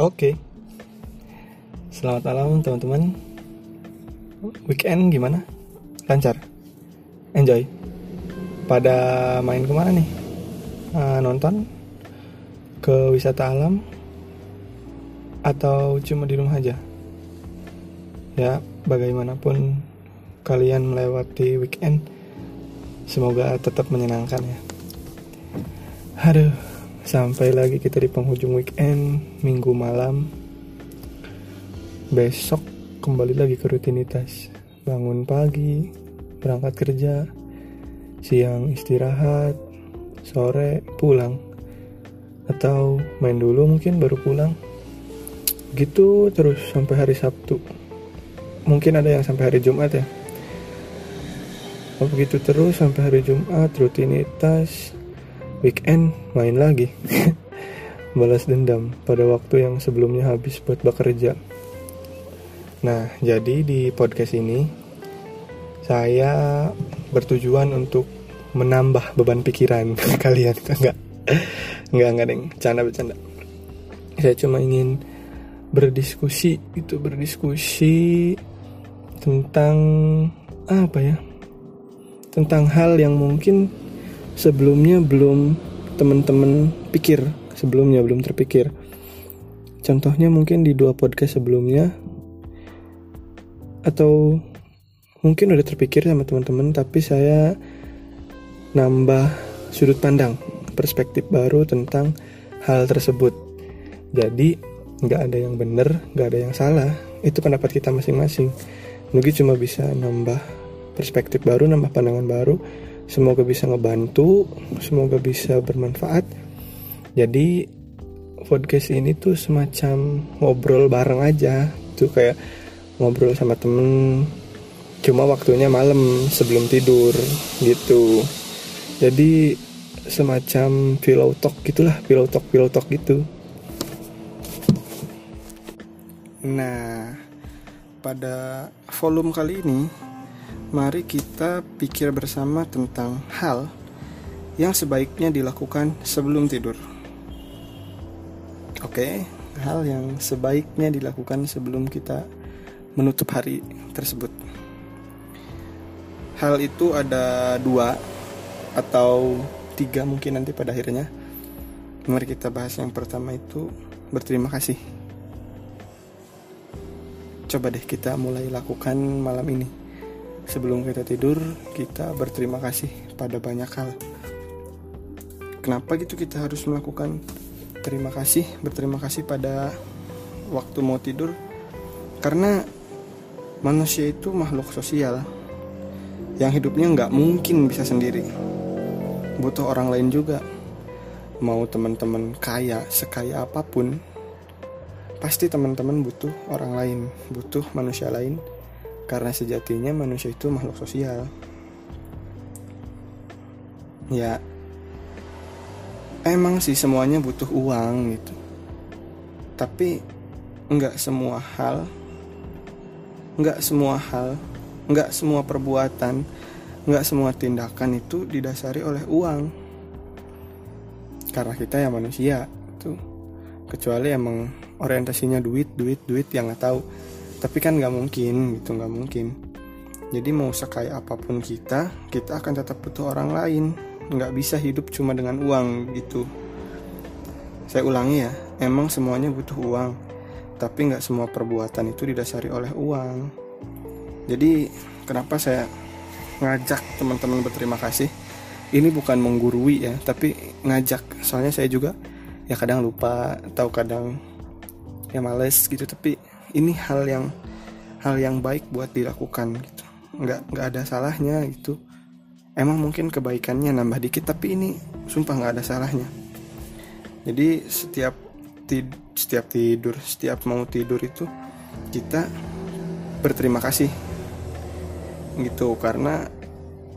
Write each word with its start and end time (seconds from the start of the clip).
Oke. 0.00 0.32
Selamat 1.92 2.32
malam 2.32 2.64
teman-teman. 2.64 3.12
Weekend 4.64 5.12
gimana? 5.12 5.44
Lancar? 6.08 6.40
Enjoy? 7.36 7.68
Pada 8.64 8.96
main 9.44 9.60
ke 9.60 9.68
mana 9.76 9.92
nih? 9.92 10.08
Uh, 10.96 11.20
nonton? 11.20 11.68
Ke 12.80 13.12
wisata 13.12 13.52
alam? 13.52 13.84
Atau 15.44 16.00
cuma 16.00 16.24
di 16.24 16.40
rumah 16.40 16.56
aja? 16.56 16.72
Ya, 18.40 18.64
bagaimanapun 18.88 19.84
kalian 20.48 20.96
melewati 20.96 21.60
weekend, 21.60 22.08
semoga 23.04 23.52
tetap 23.60 23.92
menyenangkan 23.92 24.40
ya. 24.40 24.58
Aduh, 26.24 26.69
Sampai 27.10 27.50
lagi 27.50 27.82
kita 27.82 27.98
di 27.98 28.06
penghujung 28.06 28.54
weekend, 28.54 29.18
minggu 29.42 29.74
malam. 29.74 30.30
Besok 32.06 32.62
kembali 33.02 33.34
lagi 33.34 33.58
ke 33.58 33.66
rutinitas. 33.66 34.46
Bangun 34.86 35.26
pagi, 35.26 35.90
berangkat 36.38 36.70
kerja, 36.78 37.26
siang 38.22 38.70
istirahat, 38.70 39.58
sore 40.22 40.86
pulang. 41.02 41.34
Atau 42.46 43.02
main 43.18 43.42
dulu 43.42 43.74
mungkin 43.74 43.98
baru 43.98 44.14
pulang. 44.14 44.54
Gitu 45.74 46.30
terus 46.30 46.62
sampai 46.70 46.94
hari 46.94 47.18
Sabtu. 47.18 47.58
Mungkin 48.70 49.02
ada 49.02 49.18
yang 49.18 49.26
sampai 49.26 49.50
hari 49.50 49.58
Jumat 49.58 49.98
ya. 49.98 50.06
Begitu 51.98 52.38
terus 52.38 52.78
sampai 52.78 53.02
hari 53.02 53.20
Jumat 53.26 53.74
rutinitas 53.74 54.99
weekend 55.60 56.16
main 56.32 56.56
lagi. 56.56 56.88
Balas 58.18 58.48
dendam 58.48 58.90
pada 59.06 59.22
waktu 59.22 59.68
yang 59.68 59.78
sebelumnya 59.78 60.32
habis 60.32 60.58
buat 60.58 60.82
bekerja. 60.82 61.36
Nah 62.82 63.12
jadi 63.22 63.62
di 63.62 63.92
podcast 63.94 64.34
ini 64.34 64.66
saya 65.84 66.66
bertujuan 67.12 67.70
untuk 67.76 68.08
menambah 68.56 69.14
beban 69.14 69.46
pikiran 69.46 69.94
kalian. 70.24 70.56
Enggak. 70.58 70.96
Enggak 71.94 72.08
enggak 72.10 72.26
deng. 72.26 72.42
Canda 72.58 72.82
bercanda. 72.82 73.14
Saya 74.18 74.34
cuma 74.36 74.58
ingin 74.58 74.98
berdiskusi 75.70 76.58
itu 76.74 76.98
berdiskusi 76.98 78.34
tentang 79.22 79.76
apa 80.66 80.98
ya? 80.98 81.16
Tentang 82.30 82.66
hal 82.66 82.98
yang 82.98 83.14
mungkin 83.14 83.70
sebelumnya 84.34 85.02
belum 85.02 85.56
teman-teman 86.00 86.72
pikir. 86.94 87.24
Sebelumnya 87.56 88.00
belum 88.00 88.24
terpikir. 88.24 88.72
Contohnya 89.84 90.32
mungkin 90.32 90.64
di 90.64 90.72
dua 90.72 90.96
podcast 90.96 91.36
sebelumnya. 91.36 91.92
Atau 93.84 94.40
mungkin 95.20 95.52
udah 95.52 95.64
terpikir 95.64 96.08
sama 96.08 96.24
teman-teman 96.24 96.72
tapi 96.72 97.04
saya 97.04 97.52
nambah 98.72 99.28
sudut 99.68 100.00
pandang 100.00 100.40
perspektif 100.72 101.28
baru 101.28 101.68
tentang 101.68 102.16
hal 102.64 102.88
tersebut. 102.88 103.32
Jadi 104.16 104.56
nggak 105.00 105.20
ada 105.28 105.36
yang 105.36 105.60
benar 105.60 106.00
nggak 106.16 106.28
ada 106.32 106.38
yang 106.48 106.54
salah. 106.56 106.90
Itu 107.20 107.44
pendapat 107.44 107.76
kita 107.76 107.92
masing-masing. 107.92 108.48
Nugi 109.12 109.36
cuma 109.36 109.56
bisa 109.58 109.84
nambah 109.84 110.38
perspektif 110.96 111.44
baru 111.44 111.68
nambah 111.68 111.92
pandangan 111.92 112.26
baru 112.28 112.56
Semoga 113.10 113.42
bisa 113.42 113.66
ngebantu, 113.66 114.46
semoga 114.78 115.18
bisa 115.18 115.58
bermanfaat. 115.58 116.22
Jadi 117.18 117.66
podcast 118.46 118.94
ini 118.94 119.18
tuh 119.18 119.34
semacam 119.34 120.22
ngobrol 120.38 120.86
bareng 120.86 121.18
aja, 121.18 121.66
tuh 121.98 122.06
kayak 122.06 122.38
ngobrol 123.02 123.34
sama 123.34 123.58
temen. 123.58 124.22
Cuma 125.02 125.26
waktunya 125.26 125.66
malam 125.66 126.30
sebelum 126.30 126.70
tidur 126.70 127.10
gitu. 127.58 128.22
Jadi 129.02 129.58
semacam 130.06 130.94
pillow 131.02 131.34
talk 131.34 131.58
gitulah, 131.66 131.98
pillow 132.06 132.30
talk, 132.30 132.46
pillow 132.46 132.70
talk 132.70 132.86
gitu. 132.94 133.26
Nah, 136.46 137.18
pada 138.06 138.70
volume 138.86 139.34
kali 139.34 139.66
ini 139.66 140.09
mari 140.70 141.02
kita 141.02 141.66
pikir 141.82 142.14
bersama 142.14 142.62
tentang 142.62 143.18
hal 143.42 143.66
yang 144.54 144.70
sebaiknya 144.70 145.34
dilakukan 145.34 145.98
sebelum 146.06 146.46
tidur. 146.46 146.78
Oke, 148.78 149.26
hal 149.66 149.82
yang 149.82 150.22
sebaiknya 150.22 150.94
dilakukan 150.94 151.50
sebelum 151.50 151.90
kita 151.90 152.22
menutup 152.94 153.26
hari 153.34 153.66
tersebut. 153.90 154.30
Hal 156.38 156.62
itu 156.62 156.94
ada 156.94 157.58
dua 157.58 157.98
atau 158.78 159.42
tiga 159.74 160.06
mungkin 160.06 160.38
nanti 160.38 160.54
pada 160.54 160.70
akhirnya. 160.70 161.10
Mari 162.06 162.30
kita 162.30 162.46
bahas 162.46 162.78
yang 162.78 162.94
pertama 162.94 163.34
itu 163.34 163.74
berterima 164.14 164.46
kasih. 164.46 164.78
Coba 167.50 167.74
deh 167.74 167.82
kita 167.82 168.14
mulai 168.14 168.46
lakukan 168.46 168.94
malam 169.18 169.50
ini 169.50 169.79
sebelum 170.50 170.82
kita 170.82 171.06
tidur 171.06 171.38
kita 171.78 172.10
berterima 172.18 172.58
kasih 172.58 172.90
pada 173.14 173.38
banyak 173.38 173.70
hal. 173.70 173.94
Kenapa 175.62 175.94
gitu 175.94 176.18
kita 176.18 176.42
harus 176.42 176.66
melakukan 176.66 177.22
terima 177.86 178.10
kasih 178.10 178.42
berterima 178.58 178.98
kasih 178.98 179.22
pada 179.22 179.70
waktu 180.50 180.78
mau 180.82 180.98
tidur? 180.98 181.30
Karena 182.18 182.66
manusia 183.62 184.10
itu 184.10 184.34
makhluk 184.34 184.74
sosial 184.74 185.22
yang 186.42 186.50
hidupnya 186.50 186.90
nggak 186.90 187.14
mungkin 187.14 187.70
bisa 187.70 187.86
sendiri. 187.86 188.26
Butuh 189.38 189.70
orang 189.70 189.94
lain 189.94 190.10
juga. 190.10 190.42
Mau 191.40 191.64
teman-teman 191.64 192.36
kaya 192.36 192.84
sekaya 192.92 193.48
apa 193.48 193.64
pun 193.64 193.96
pasti 195.20 195.48
teman-teman 195.52 196.00
butuh 196.00 196.32
orang 196.48 196.72
lain 196.76 196.98
butuh 197.28 197.64
manusia 197.76 198.08
lain 198.08 198.40
karena 199.10 199.34
sejatinya 199.34 199.90
manusia 199.90 200.30
itu 200.30 200.46
makhluk 200.46 200.78
sosial. 200.78 201.26
Ya 204.06 204.38
emang 206.22 206.62
sih 206.62 206.78
semuanya 206.78 207.18
butuh 207.18 207.50
uang 207.50 208.14
gitu. 208.14 208.34
Tapi 209.58 209.98
nggak 210.70 210.94
semua 210.94 211.42
hal 211.58 211.90
nggak 213.34 213.58
semua 213.58 213.98
hal 213.98 214.38
nggak 214.86 215.10
semua 215.10 215.42
perbuatan 215.42 216.22
nggak 216.86 217.02
semua 217.02 217.34
tindakan 217.34 217.98
itu 217.98 218.22
didasari 218.30 218.86
oleh 218.86 219.02
uang. 219.10 219.50
Karena 221.34 221.54
kita 221.58 221.82
ya 221.82 221.90
manusia 221.90 222.46
tuh. 222.78 222.94
Kecuali 223.66 224.14
emang 224.14 224.50
orientasinya 224.78 225.42
duit 225.42 225.74
duit 225.74 225.98
duit 226.06 226.30
yang 226.30 226.50
nggak 226.50 226.62
tahu 226.62 226.78
tapi 227.40 227.58
kan 227.58 227.80
nggak 227.80 227.90
mungkin 227.90 228.60
gitu 228.60 228.76
nggak 228.76 228.92
mungkin. 228.92 229.26
Jadi 230.12 230.30
mau 230.34 230.52
sekaya 230.52 231.00
apa 231.00 231.16
pun 231.16 231.40
kita 231.40 231.88
kita 232.12 232.38
akan 232.38 232.52
tetap 232.60 232.84
butuh 232.84 233.16
orang 233.16 233.32
lain. 233.32 233.64
Nggak 234.12 234.36
bisa 234.36 234.60
hidup 234.60 234.92
cuma 234.92 235.16
dengan 235.16 235.40
uang 235.40 235.96
gitu. 235.96 236.28
Saya 237.64 237.86
ulangi 237.86 238.28
ya 238.28 238.30
emang 238.60 238.92
semuanya 238.92 239.32
butuh 239.32 239.56
uang 239.56 239.90
tapi 240.60 240.92
nggak 240.92 241.00
semua 241.00 241.24
perbuatan 241.24 241.96
itu 241.96 242.04
didasari 242.04 242.52
oleh 242.52 242.68
uang. 242.76 243.32
Jadi 244.28 244.68
kenapa 245.08 245.40
saya 245.40 245.64
ngajak 246.44 247.00
teman-teman 247.00 247.40
berterima 247.40 247.80
kasih? 247.80 248.12
Ini 248.70 248.92
bukan 248.92 249.16
menggurui 249.16 249.88
ya 249.88 249.96
tapi 250.04 250.36
ngajak. 250.68 251.24
Soalnya 251.24 251.56
saya 251.56 251.72
juga 251.72 251.96
ya 252.44 252.60
kadang 252.60 252.84
lupa 252.84 253.40
atau 253.40 253.72
kadang 253.72 254.20
ya 255.08 255.24
males 255.24 255.64
gitu. 255.64 255.88
Tapi 255.88 256.19
ini 256.54 256.72
hal 256.74 257.06
yang 257.06 257.24
hal 258.00 258.16
yang 258.16 258.40
baik 258.40 258.66
buat 258.72 258.90
dilakukan 258.90 259.60
gitu. 259.60 259.84
Nggak 260.20 260.40
nggak 260.50 260.66
ada 260.74 260.80
salahnya 260.84 261.44
gitu. 261.48 261.78
Emang 262.56 262.80
mungkin 262.80 263.08
kebaikannya 263.08 263.70
nambah 263.72 264.00
dikit 264.02 264.28
tapi 264.28 264.58
ini 264.58 264.68
sumpah 265.06 265.34
nggak 265.36 265.52
ada 265.58 265.64
salahnya. 265.64 266.08
Jadi 267.24 267.68
setiap 267.68 268.14
tid 268.64 268.88
setiap 269.12 269.52
tidur 269.52 269.94
setiap 270.00 270.48
mau 270.48 270.64
tidur 270.64 270.98
itu 271.04 271.28
kita 271.92 272.26
berterima 273.20 273.60
kasih 273.60 273.90
gitu. 275.38 275.76
Karena 275.76 276.24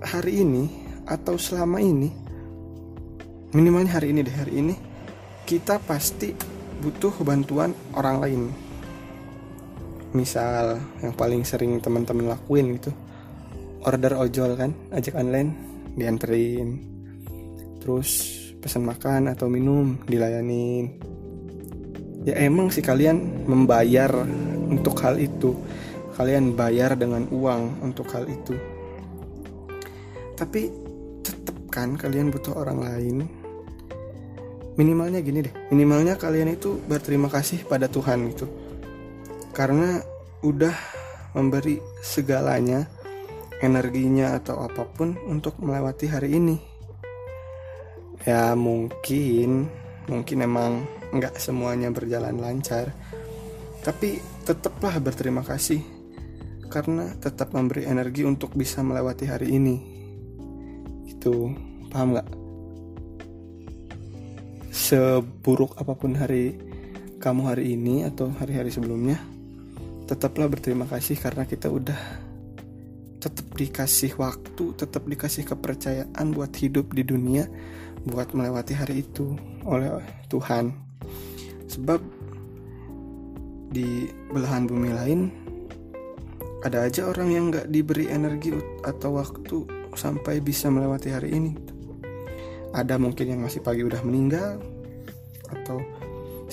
hari 0.04 0.44
ini 0.44 0.64
atau 1.04 1.36
selama 1.36 1.84
ini 1.84 2.10
minimalnya 3.54 4.00
hari 4.00 4.16
ini 4.16 4.20
deh 4.24 4.34
hari 4.34 4.54
ini 4.64 4.76
kita 5.44 5.78
pasti 5.84 6.34
butuh 6.82 7.14
bantuan 7.22 7.76
orang 7.94 8.18
lain 8.24 8.42
misal 10.14 10.78
yang 11.02 11.14
paling 11.18 11.42
sering 11.44 11.82
teman-teman 11.82 12.34
lakuin 12.34 12.78
gitu. 12.78 12.94
Order 13.84 14.16
ojol 14.16 14.56
kan 14.56 14.72
ajak 14.94 15.18
online 15.20 15.52
dianterin. 15.98 16.80
Terus 17.84 18.10
pesan 18.62 18.88
makan 18.88 19.34
atau 19.34 19.52
minum 19.52 20.00
dilayanin. 20.08 20.96
Ya 22.24 22.40
emang 22.40 22.72
sih 22.72 22.80
kalian 22.80 23.44
membayar 23.50 24.24
untuk 24.72 24.96
hal 25.04 25.20
itu. 25.20 25.58
Kalian 26.16 26.56
bayar 26.56 26.96
dengan 26.96 27.28
uang 27.28 27.84
untuk 27.84 28.08
hal 28.14 28.30
itu. 28.30 28.56
Tapi 30.38 30.72
tetap 31.26 31.58
kan 31.68 32.00
kalian 32.00 32.32
butuh 32.32 32.56
orang 32.56 32.80
lain. 32.80 33.18
Minimalnya 34.74 35.22
gini 35.22 35.46
deh 35.46 35.54
minimalnya 35.70 36.18
kalian 36.18 36.58
itu 36.58 36.82
berterima 36.90 37.30
kasih 37.30 37.62
pada 37.62 37.86
Tuhan 37.86 38.26
gitu 38.34 38.63
karena 39.54 40.02
udah 40.42 40.74
memberi 41.38 41.78
segalanya 42.02 42.90
energinya 43.62 44.36
atau 44.36 44.66
apa 44.66 44.84
pun 44.84 45.16
untuk 45.30 45.62
melewati 45.62 46.10
hari 46.10 46.36
ini. 46.36 46.58
Ya 48.26 48.58
mungkin 48.58 49.70
mungkin 50.10 50.38
emang 50.44 50.84
nggak 51.14 51.38
semuanya 51.38 51.94
berjalan 51.94 52.42
lancar. 52.42 52.92
Tapi 53.86 54.20
tetaplah 54.44 54.98
berterima 55.00 55.46
kasih 55.46 55.80
karena 56.68 57.14
tetap 57.22 57.54
memberi 57.54 57.86
energi 57.86 58.26
untuk 58.26 58.58
bisa 58.58 58.82
melewati 58.82 59.30
hari 59.30 59.54
ini. 59.54 59.76
Itu 61.08 61.54
paham 61.94 62.18
nggak? 62.18 62.30
Seburuk 64.74 65.78
apa 65.78 65.94
pun 65.94 66.18
hari 66.18 66.58
kamu 67.22 67.42
hari 67.48 67.80
ini 67.80 68.04
atau 68.04 68.28
hari-hari 68.36 68.68
sebelumnya 68.68 69.33
tetaplah 70.04 70.52
berterima 70.52 70.84
kasih 70.84 71.16
karena 71.16 71.48
kita 71.48 71.72
udah 71.72 72.00
tetap 73.24 73.48
dikasih 73.56 74.20
waktu, 74.20 74.76
tetap 74.76 75.08
dikasih 75.08 75.48
kepercayaan 75.48 76.36
buat 76.36 76.52
hidup 76.60 76.92
di 76.92 77.08
dunia, 77.08 77.48
buat 78.04 78.36
melewati 78.36 78.76
hari 78.76 79.08
itu 79.08 79.40
oleh 79.64 80.04
Tuhan. 80.28 80.76
Sebab 81.72 82.04
di 83.72 84.12
belahan 84.30 84.68
bumi 84.68 84.92
lain 84.92 85.20
ada 86.68 86.84
aja 86.84 87.08
orang 87.08 87.30
yang 87.32 87.46
gak 87.52 87.72
diberi 87.72 88.12
energi 88.12 88.54
atau 88.84 89.20
waktu 89.20 89.68
sampai 89.96 90.44
bisa 90.44 90.68
melewati 90.68 91.10
hari 91.12 91.32
ini. 91.32 91.52
Ada 92.76 93.00
mungkin 93.00 93.32
yang 93.32 93.42
masih 93.46 93.64
pagi 93.64 93.88
udah 93.88 94.04
meninggal 94.04 94.60
atau 95.48 95.80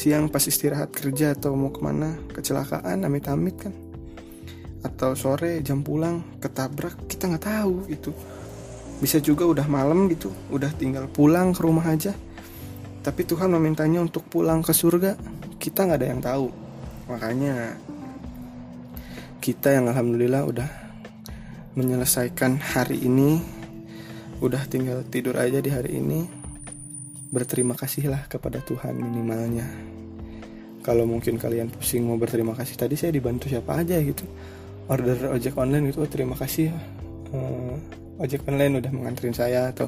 siang 0.00 0.32
pas 0.32 0.40
istirahat 0.40 0.88
kerja 0.96 1.36
atau 1.36 1.52
mau 1.52 1.68
ke 1.68 1.84
mana 1.84 2.16
kecelakaan 2.32 3.04
amit-amit 3.04 3.56
kan. 3.60 3.76
Atau 4.80 5.12
sore 5.12 5.60
jam 5.60 5.84
pulang 5.84 6.40
ketabrak 6.40 7.04
kita 7.04 7.28
nggak 7.28 7.44
tahu 7.44 7.84
gitu. 7.92 8.16
Bisa 8.96 9.20
juga 9.20 9.44
udah 9.44 9.68
malam 9.68 10.08
gitu 10.08 10.32
udah 10.48 10.72
tinggal 10.72 11.04
pulang 11.04 11.52
ke 11.52 11.60
rumah 11.60 11.84
aja. 11.84 12.16
Tapi 13.04 13.28
Tuhan 13.28 13.52
memintanya 13.52 14.00
untuk 14.00 14.24
pulang 14.24 14.64
ke 14.64 14.72
surga 14.72 15.20
kita 15.60 15.84
nggak 15.84 16.00
ada 16.00 16.08
yang 16.08 16.20
tahu. 16.24 16.48
Makanya 17.12 17.76
kita 19.44 19.76
yang 19.76 19.92
alhamdulillah 19.92 20.48
udah 20.48 20.68
menyelesaikan 21.76 22.56
hari 22.56 23.04
ini 23.04 23.44
udah 24.40 24.64
tinggal 24.64 25.04
tidur 25.04 25.36
aja 25.36 25.60
di 25.60 25.68
hari 25.68 26.00
ini 26.00 26.39
berterima 27.30 27.78
kasihlah 27.78 28.26
kepada 28.26 28.58
Tuhan 28.60 28.98
minimalnya. 28.98 29.66
Kalau 30.82 31.06
mungkin 31.06 31.38
kalian 31.38 31.70
pusing 31.70 32.02
mau 32.02 32.18
berterima 32.18 32.52
kasih 32.58 32.74
tadi 32.74 32.98
saya 32.98 33.14
dibantu 33.14 33.46
siapa 33.46 33.78
aja 33.78 33.96
gitu. 34.02 34.26
Order 34.90 35.30
ojek 35.38 35.54
online 35.54 35.94
gitu 35.94 36.02
oh, 36.02 36.10
terima 36.10 36.34
kasih 36.34 36.74
uh, 37.30 37.74
ojek 38.18 38.42
online 38.50 38.82
udah 38.82 38.90
menganterin 38.90 39.30
saya 39.30 39.70
atau 39.70 39.86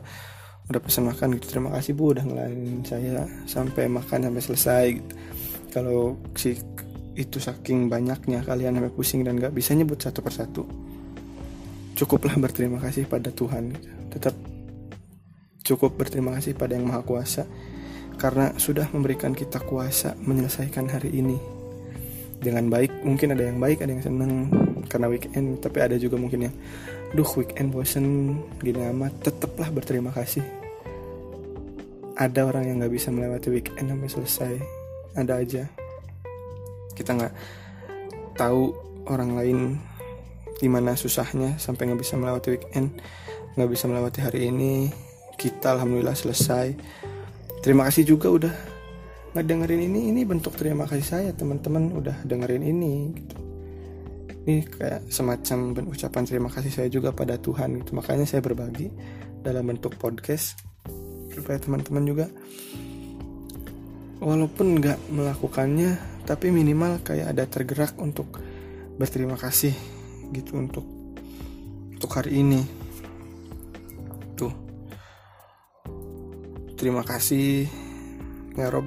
udah 0.70 0.78
pesan 0.78 1.10
makan 1.10 1.34
gitu 1.42 1.58
terima 1.58 1.74
kasih 1.74 1.98
bu 1.98 2.14
udah 2.14 2.22
ngelain 2.22 2.86
saya 2.86 3.26
sampai 3.50 3.90
makan 3.90 4.30
sampai 4.30 4.42
selesai 4.42 4.84
gitu. 5.02 5.14
Kalau 5.74 6.16
si 6.38 6.54
itu 7.18 7.36
saking 7.42 7.92
banyaknya 7.92 8.40
kalian 8.46 8.78
sampai 8.78 8.92
pusing 8.94 9.20
dan 9.26 9.36
gak 9.36 9.52
bisa 9.52 9.76
nyebut 9.76 10.00
satu 10.00 10.24
persatu 10.24 10.64
cukuplah 11.92 12.34
berterima 12.40 12.80
kasih 12.80 13.04
pada 13.04 13.28
Tuhan 13.28 13.76
gitu. 13.76 13.88
tetap 14.16 14.34
cukup 15.72 15.96
berterima 15.96 16.36
kasih 16.36 16.52
pada 16.52 16.76
yang 16.76 16.88
maha 16.92 17.00
kuasa 17.00 17.48
karena 18.20 18.52
sudah 18.60 18.86
memberikan 18.92 19.32
kita 19.32 19.58
kuasa 19.64 20.14
menyelesaikan 20.20 20.86
hari 20.92 21.16
ini. 21.16 21.40
Dengan 22.42 22.66
baik 22.68 23.06
mungkin 23.06 23.32
ada 23.32 23.46
yang 23.46 23.62
baik 23.62 23.86
ada 23.86 23.94
yang 23.94 24.02
senang 24.02 24.50
karena 24.90 25.06
weekend 25.06 25.62
tapi 25.62 25.78
ada 25.78 25.94
juga 25.94 26.18
mungkin 26.18 26.50
yang 26.50 26.54
duh 27.14 27.26
weekend 27.38 27.72
bosen 27.72 28.36
gini 28.60 28.82
amat. 28.92 29.14
Tetaplah 29.24 29.70
berterima 29.72 30.10
kasih. 30.12 30.42
Ada 32.18 32.44
orang 32.44 32.68
yang 32.68 32.76
nggak 32.82 32.92
bisa 32.92 33.08
melewati 33.08 33.48
weekend 33.48 33.88
sampai 33.88 34.10
selesai. 34.10 34.52
Ada 35.16 35.32
aja. 35.38 35.62
Kita 36.92 37.16
nggak 37.16 37.34
tahu 38.36 38.74
orang 39.06 39.30
lain 39.38 39.58
gimana 40.62 40.94
susahnya 40.94 41.58
sampai 41.58 41.90
nggak 41.90 42.02
bisa 42.06 42.14
melewati 42.14 42.54
weekend 42.54 42.94
nggak 43.58 43.70
bisa 43.70 43.90
melewati 43.90 44.22
hari 44.22 44.48
ini 44.48 44.94
kita 45.42 45.74
alhamdulillah 45.74 46.14
selesai. 46.14 46.78
Terima 47.66 47.90
kasih 47.90 48.14
juga 48.14 48.30
udah 48.30 48.54
nggak 49.34 49.42
dengerin 49.42 49.82
ini. 49.90 50.14
Ini 50.14 50.22
bentuk 50.22 50.54
terima 50.54 50.86
kasih 50.86 51.02
saya 51.02 51.30
teman-teman 51.34 51.90
udah 51.98 52.22
dengerin 52.22 52.62
ini 52.62 52.94
gitu. 53.18 53.36
Ini 54.46 54.62
kayak 54.70 55.10
semacam 55.10 55.74
ucapan 55.90 56.22
terima 56.22 56.46
kasih 56.46 56.70
saya 56.70 56.86
juga 56.86 57.10
pada 57.10 57.34
Tuhan 57.42 57.82
gitu. 57.82 57.98
Makanya 57.98 58.22
saya 58.22 58.38
berbagi 58.38 58.94
dalam 59.42 59.66
bentuk 59.66 59.98
podcast 59.98 60.62
supaya 61.34 61.58
teman-teman 61.58 62.06
juga 62.06 62.26
walaupun 64.22 64.78
nggak 64.78 65.10
melakukannya 65.10 65.98
tapi 66.22 66.54
minimal 66.54 67.02
kayak 67.02 67.34
ada 67.34 67.44
tergerak 67.50 67.98
untuk 67.98 68.38
berterima 68.94 69.34
kasih 69.34 69.74
gitu 70.30 70.54
untuk 70.54 70.86
untuk 71.98 72.10
hari 72.14 72.38
ini 72.38 72.81
terima 76.82 77.06
kasih 77.06 77.70
ya 78.58 78.66
Rob 78.66 78.82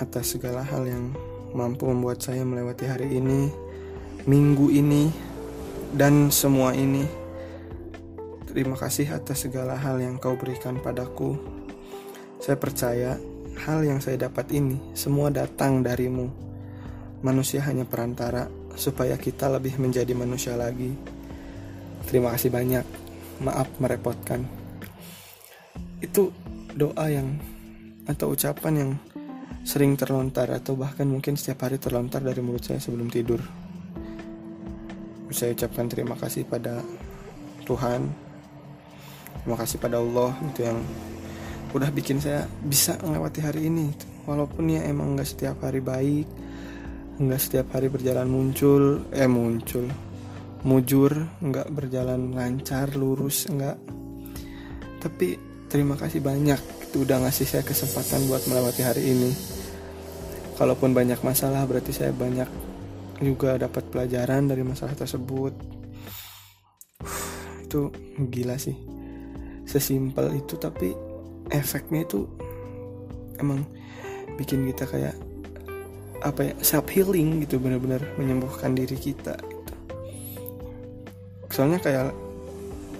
atas 0.00 0.32
segala 0.32 0.64
hal 0.64 0.88
yang 0.88 1.12
mampu 1.52 1.84
membuat 1.84 2.24
saya 2.24 2.48
melewati 2.48 2.88
hari 2.88 3.12
ini 3.12 3.52
minggu 4.24 4.72
ini 4.72 5.12
dan 5.92 6.32
semua 6.32 6.72
ini. 6.72 7.04
Terima 8.48 8.80
kasih 8.80 9.12
atas 9.12 9.44
segala 9.44 9.76
hal 9.76 10.00
yang 10.00 10.16
kau 10.16 10.32
berikan 10.32 10.80
padaku. 10.80 11.36
Saya 12.40 12.56
percaya 12.56 13.20
hal 13.68 13.84
yang 13.84 14.00
saya 14.00 14.24
dapat 14.32 14.48
ini 14.56 14.80
semua 14.96 15.28
datang 15.28 15.84
darimu. 15.84 16.32
Manusia 17.20 17.60
hanya 17.68 17.84
perantara 17.84 18.48
supaya 18.80 19.20
kita 19.20 19.52
lebih 19.52 19.76
menjadi 19.76 20.16
manusia 20.16 20.56
lagi. 20.56 20.96
Terima 22.08 22.32
kasih 22.32 22.48
banyak. 22.48 22.86
Maaf 23.44 23.68
merepotkan. 23.76 24.48
Itu 26.00 26.41
doa 26.74 27.06
yang 27.08 27.38
atau 28.08 28.34
ucapan 28.34 28.74
yang 28.74 28.90
sering 29.62 29.94
terlontar 29.94 30.50
atau 30.50 30.74
bahkan 30.74 31.06
mungkin 31.06 31.38
setiap 31.38 31.70
hari 31.70 31.78
terlontar 31.78 32.18
dari 32.18 32.42
mulut 32.42 32.66
saya 32.66 32.82
sebelum 32.82 33.06
tidur. 33.12 33.38
Saya 35.32 35.56
ucapkan 35.56 35.88
terima 35.88 36.18
kasih 36.18 36.44
pada 36.44 36.84
Tuhan 37.62 38.10
terima 39.42 39.58
kasih 39.58 39.78
pada 39.82 39.98
Allah 39.98 40.30
gitu 40.50 40.70
yang 40.70 40.78
udah 41.74 41.90
bikin 41.90 42.22
saya 42.22 42.46
bisa 42.62 42.94
melewati 43.02 43.40
hari 43.42 43.66
ini. 43.66 43.90
Walaupun 44.22 44.70
ya 44.70 44.86
emang 44.86 45.18
nggak 45.18 45.26
setiap 45.26 45.66
hari 45.66 45.82
baik 45.82 46.26
nggak 47.12 47.42
setiap 47.42 47.76
hari 47.76 47.92
berjalan 47.92 48.24
muncul 48.24 49.04
eh 49.12 49.28
muncul 49.28 49.84
mujur 50.64 51.12
nggak 51.42 51.68
berjalan 51.74 52.34
lancar 52.34 52.94
lurus 52.94 53.50
nggak. 53.50 53.78
Tapi 55.02 55.51
terima 55.72 55.96
kasih 55.96 56.20
banyak 56.20 56.60
itu 56.92 57.08
udah 57.08 57.24
ngasih 57.24 57.48
saya 57.48 57.64
kesempatan 57.64 58.28
buat 58.28 58.44
melewati 58.44 58.84
hari 58.84 59.16
ini. 59.16 59.32
Kalaupun 60.60 60.92
banyak 60.92 61.16
masalah 61.24 61.64
berarti 61.64 61.96
saya 61.96 62.12
banyak 62.12 62.44
juga 63.24 63.56
dapat 63.56 63.88
pelajaran 63.88 64.52
dari 64.52 64.60
masalah 64.60 64.92
tersebut. 64.92 65.56
Itu 67.64 67.88
gila 68.28 68.60
sih. 68.60 68.76
Sesimpel 69.64 70.36
itu 70.36 70.60
tapi 70.60 70.92
efeknya 71.48 72.04
itu 72.04 72.28
emang 73.40 73.64
bikin 74.36 74.68
kita 74.68 74.84
kayak 74.84 75.16
apa 76.20 76.52
ya 76.52 76.54
self 76.60 76.86
healing 76.92 77.42
gitu 77.42 77.58
benar-benar 77.58 77.98
menyembuhkan 78.14 78.78
diri 78.78 78.94
kita 78.94 79.34
gitu. 79.42 79.74
soalnya 81.50 81.82
kayak 81.82 82.14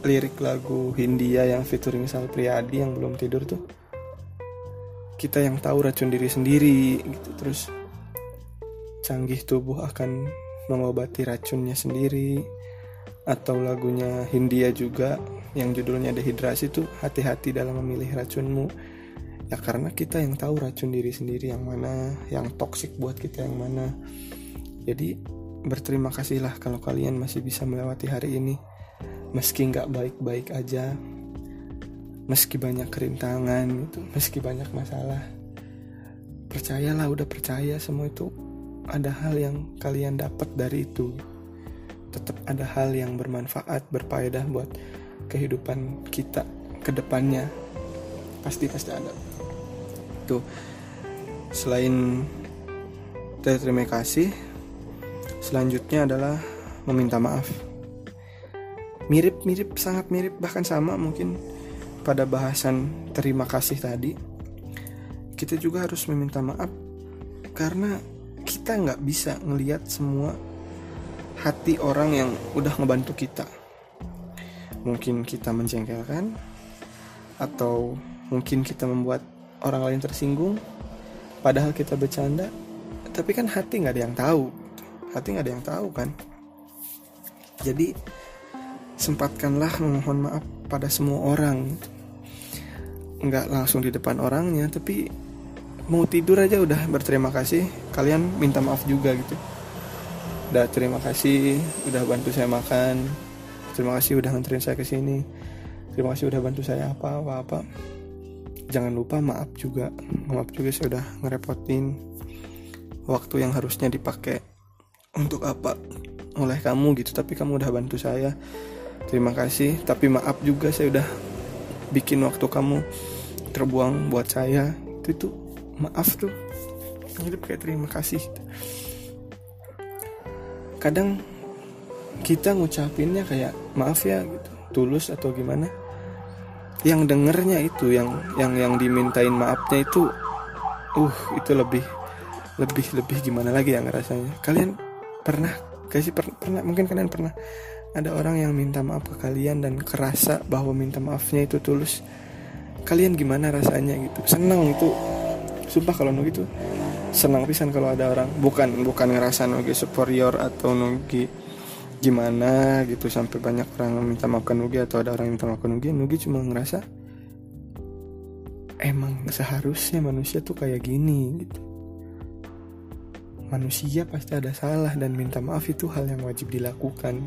lirik 0.03 0.35
lagu 0.43 0.91
Hindia 0.99 1.47
yang 1.47 1.63
featuring 1.63 2.11
Sal 2.11 2.27
Priadi 2.27 2.83
yang 2.83 2.99
belum 2.99 3.15
tidur 3.15 3.47
tuh. 3.47 3.63
Kita 5.15 5.39
yang 5.39 5.63
tahu 5.63 5.87
racun 5.87 6.11
diri 6.11 6.27
sendiri 6.27 6.99
gitu. 6.99 7.31
Terus 7.39 7.71
canggih 9.07 9.47
tubuh 9.47 9.87
akan 9.87 10.27
mengobati 10.67 11.23
racunnya 11.23 11.79
sendiri. 11.79 12.43
Atau 13.23 13.63
lagunya 13.63 14.27
Hindia 14.27 14.75
juga 14.75 15.23
yang 15.55 15.71
judulnya 15.71 16.11
dehidrasi 16.11 16.75
tuh 16.75 16.91
hati-hati 16.99 17.55
dalam 17.55 17.79
memilih 17.79 18.19
racunmu. 18.19 18.67
Ya 19.47 19.61
karena 19.63 19.95
kita 19.95 20.19
yang 20.19 20.35
tahu 20.35 20.59
racun 20.59 20.91
diri 20.91 21.15
sendiri 21.15 21.55
yang 21.55 21.63
mana 21.63 22.19
yang 22.27 22.51
toksik 22.59 22.99
buat 22.99 23.15
kita 23.15 23.47
yang 23.47 23.55
mana. 23.55 23.87
Jadi 24.83 25.15
berterima 25.63 26.11
kasihlah 26.11 26.59
kalau 26.59 26.83
kalian 26.83 27.15
masih 27.15 27.39
bisa 27.39 27.63
melewati 27.63 28.11
hari 28.11 28.43
ini 28.43 28.72
meski 29.33 29.69
nggak 29.69 29.89
baik-baik 29.89 30.53
aja 30.53 30.93
meski 32.29 32.57
banyak 32.57 32.89
kerintangan 32.89 33.67
itu 33.91 34.01
meski 34.13 34.39
banyak 34.39 34.69
masalah 34.71 35.21
percayalah 36.53 37.09
udah 37.09 37.25
percaya 37.25 37.81
semua 37.81 38.13
itu 38.13 38.29
ada 38.91 39.09
hal 39.09 39.39
yang 39.39 39.57
kalian 39.79 40.19
dapat 40.19 40.49
dari 40.59 40.85
itu. 40.85 41.15
Tetap 42.13 42.37
ada 42.45 42.67
hal 42.77 42.93
yang 42.93 43.17
bermanfaat 43.17 43.89
berfaedah 43.89 44.45
buat 44.51 44.69
kehidupan 45.31 46.09
kita 46.11 46.45
ke 46.85 46.91
depannya. 46.91 47.47
Pasti 48.43 48.67
pasti 48.67 48.91
ada. 48.91 49.13
Tuh 50.27 50.43
selain 51.55 52.27
terima 53.43 53.89
kasih 53.89 54.31
selanjutnya 55.43 56.07
adalah 56.07 56.39
meminta 56.87 57.19
maaf 57.19 57.72
mirip-mirip 59.11 59.75
sangat 59.79 60.11
mirip 60.13 60.39
bahkan 60.39 60.63
sama 60.63 60.95
mungkin 60.95 61.39
pada 62.03 62.27
bahasan 62.27 62.91
terima 63.15 63.47
kasih 63.47 63.79
tadi. 63.79 64.13
Kita 65.39 65.59
juga 65.59 65.87
harus 65.87 66.07
meminta 66.07 66.39
maaf 66.39 66.71
karena 67.55 67.99
kita 68.43 68.79
nggak 68.79 69.01
bisa 69.03 69.39
ngelihat 69.43 69.87
semua 69.87 70.35
hati 71.43 71.79
orang 71.83 72.11
yang 72.15 72.31
udah 72.55 72.75
ngebantu 72.79 73.15
kita. 73.15 73.47
Mungkin 74.83 75.23
kita 75.27 75.51
menjengkelkan 75.55 76.35
atau 77.39 77.99
mungkin 78.31 78.63
kita 78.63 78.87
membuat 78.87 79.23
orang 79.63 79.83
lain 79.91 80.01
tersinggung 80.03 80.59
padahal 81.43 81.75
kita 81.75 81.99
bercanda 81.99 82.47
tapi 83.11 83.35
kan 83.35 83.47
hati 83.47 83.83
nggak 83.83 83.95
ada 83.99 84.03
yang 84.07 84.15
tahu. 84.15 84.43
Hati 85.13 85.27
nggak 85.35 85.45
ada 85.45 85.53
yang 85.53 85.65
tahu 85.67 85.87
kan? 85.91 86.09
Jadi 87.63 87.95
sempatkanlah 89.03 89.83
memohon 89.83 90.31
maaf 90.31 90.45
pada 90.71 90.87
semua 90.87 91.35
orang. 91.35 91.75
Nggak 93.19 93.51
langsung 93.51 93.83
di 93.83 93.91
depan 93.91 94.23
orangnya 94.23 94.71
tapi 94.71 95.11
mau 95.91 96.07
tidur 96.07 96.39
aja 96.39 96.63
udah 96.63 96.87
berterima 96.87 97.35
kasih. 97.35 97.67
Kalian 97.91 98.39
minta 98.39 98.63
maaf 98.63 98.87
juga 98.87 99.11
gitu. 99.19 99.35
Udah 100.55 100.71
terima 100.71 101.03
kasih 101.03 101.59
udah 101.91 102.03
bantu 102.07 102.31
saya 102.31 102.47
makan. 102.47 103.03
Terima 103.75 103.99
kasih 103.99 104.23
udah 104.23 104.31
nganterin 104.31 104.63
saya 104.63 104.79
ke 104.79 104.87
sini. 104.87 105.27
Terima 105.99 106.15
kasih 106.15 106.31
udah 106.31 106.39
bantu 106.39 106.63
saya 106.63 106.95
apa 106.95 107.19
apa 107.19 107.33
apa 107.43 107.59
jangan 108.71 108.95
lupa 108.95 109.19
maaf 109.19 109.51
juga. 109.59 109.91
Maaf 110.31 110.55
juga 110.55 110.71
saya 110.71 110.95
udah 110.95 111.05
ngerepotin 111.27 111.99
waktu 113.11 113.35
yang 113.43 113.51
harusnya 113.51 113.91
dipakai 113.91 114.39
untuk 115.19 115.43
apa? 115.43 115.75
Oleh 116.39 116.57
kamu 116.63 116.97
gitu 117.03 117.13
tapi 117.13 117.35
kamu 117.37 117.59
udah 117.61 117.69
bantu 117.69 117.99
saya 118.01 118.33
terima 119.09 119.33
kasih. 119.37 119.81
Tapi 119.83 120.09
maaf 120.09 120.41
juga 120.45 120.73
saya 120.73 120.93
udah 120.93 121.07
bikin 121.93 122.25
waktu 122.25 122.47
kamu 122.47 122.81
terbuang 123.53 124.09
buat 124.09 124.29
saya. 124.29 124.73
Itu 125.03 125.09
itu 125.13 125.29
maaf 125.79 126.17
tuh. 126.17 126.33
Hidup 127.23 127.45
kayak 127.45 127.63
terima 127.63 127.89
kasih. 127.89 128.21
Kadang 130.81 131.21
kita 132.27 132.57
ngucapinnya 132.57 133.23
kayak 133.29 133.53
maaf 133.77 134.03
ya 134.03 134.25
gitu. 134.25 134.51
Tulus 134.73 135.13
atau 135.13 135.31
gimana. 135.31 135.69
Yang 136.83 137.15
dengernya 137.15 137.63
itu 137.63 137.95
yang 137.95 138.11
yang 138.41 138.59
yang 138.59 138.75
dimintain 138.75 139.31
maafnya 139.31 139.87
itu 139.87 140.11
uh 140.99 141.17
itu 141.39 141.51
lebih 141.55 141.85
lebih 142.61 142.87
lebih 142.93 143.19
gimana 143.25 143.49
lagi 143.49 143.73
ya 143.73 143.81
rasanya 143.81 144.37
kalian 144.45 144.77
pernah 145.25 145.53
gak 145.89 146.03
sih 146.05 146.13
per, 146.13 146.29
pernah 146.37 146.61
mungkin 146.61 146.85
kalian 146.85 147.09
pernah 147.09 147.33
ada 147.93 148.17
orang 148.17 148.41
yang 148.41 148.53
minta 148.57 148.81
maaf 148.81 149.05
ke 149.05 149.21
kalian 149.21 149.61
dan 149.61 149.77
kerasa 149.77 150.41
bahwa 150.49 150.73
minta 150.73 150.97
maafnya 150.97 151.45
itu 151.45 151.61
tulus. 151.61 152.01
Kalian 152.89 153.13
gimana 153.13 153.53
rasanya 153.53 153.95
gitu? 154.01 154.21
Senang 154.25 154.73
itu. 154.73 154.89
Sumpah 155.69 155.93
kalau 155.93 156.13
nugi 156.13 156.41
tuh 156.41 156.49
senang 157.13 157.45
pisan 157.45 157.69
kalau 157.69 157.93
ada 157.93 158.09
orang. 158.09 158.33
Bukan 158.41 158.81
bukan 158.81 159.13
ngerasa 159.13 159.45
nugi 159.45 159.77
superior 159.77 160.41
atau 160.41 160.73
nugi 160.73 161.29
gimana 162.01 162.81
gitu. 162.89 163.13
Sampai 163.13 163.45
banyak 163.45 163.69
orang 163.77 164.01
minta 164.01 164.25
maaf 164.25 164.49
ke 164.49 164.57
nugi 164.57 164.81
atau 164.81 165.05
ada 165.05 165.13
orang 165.13 165.37
minta 165.37 165.45
maaf 165.45 165.61
ke 165.61 165.69
nugi 165.69 165.93
nugi 165.93 166.17
cuma 166.17 166.41
ngerasa 166.41 166.81
emang 168.83 169.31
seharusnya 169.31 170.03
manusia 170.03 170.41
tuh 170.41 170.57
kayak 170.57 170.81
gini 170.81 171.45
gitu. 171.45 171.61
Manusia 173.53 174.09
pasti 174.09 174.33
ada 174.33 174.49
salah 174.57 174.97
dan 174.97 175.13
minta 175.13 175.37
maaf 175.39 175.69
itu 175.69 175.85
hal 175.93 176.09
yang 176.09 176.25
wajib 176.25 176.49
dilakukan 176.49 177.21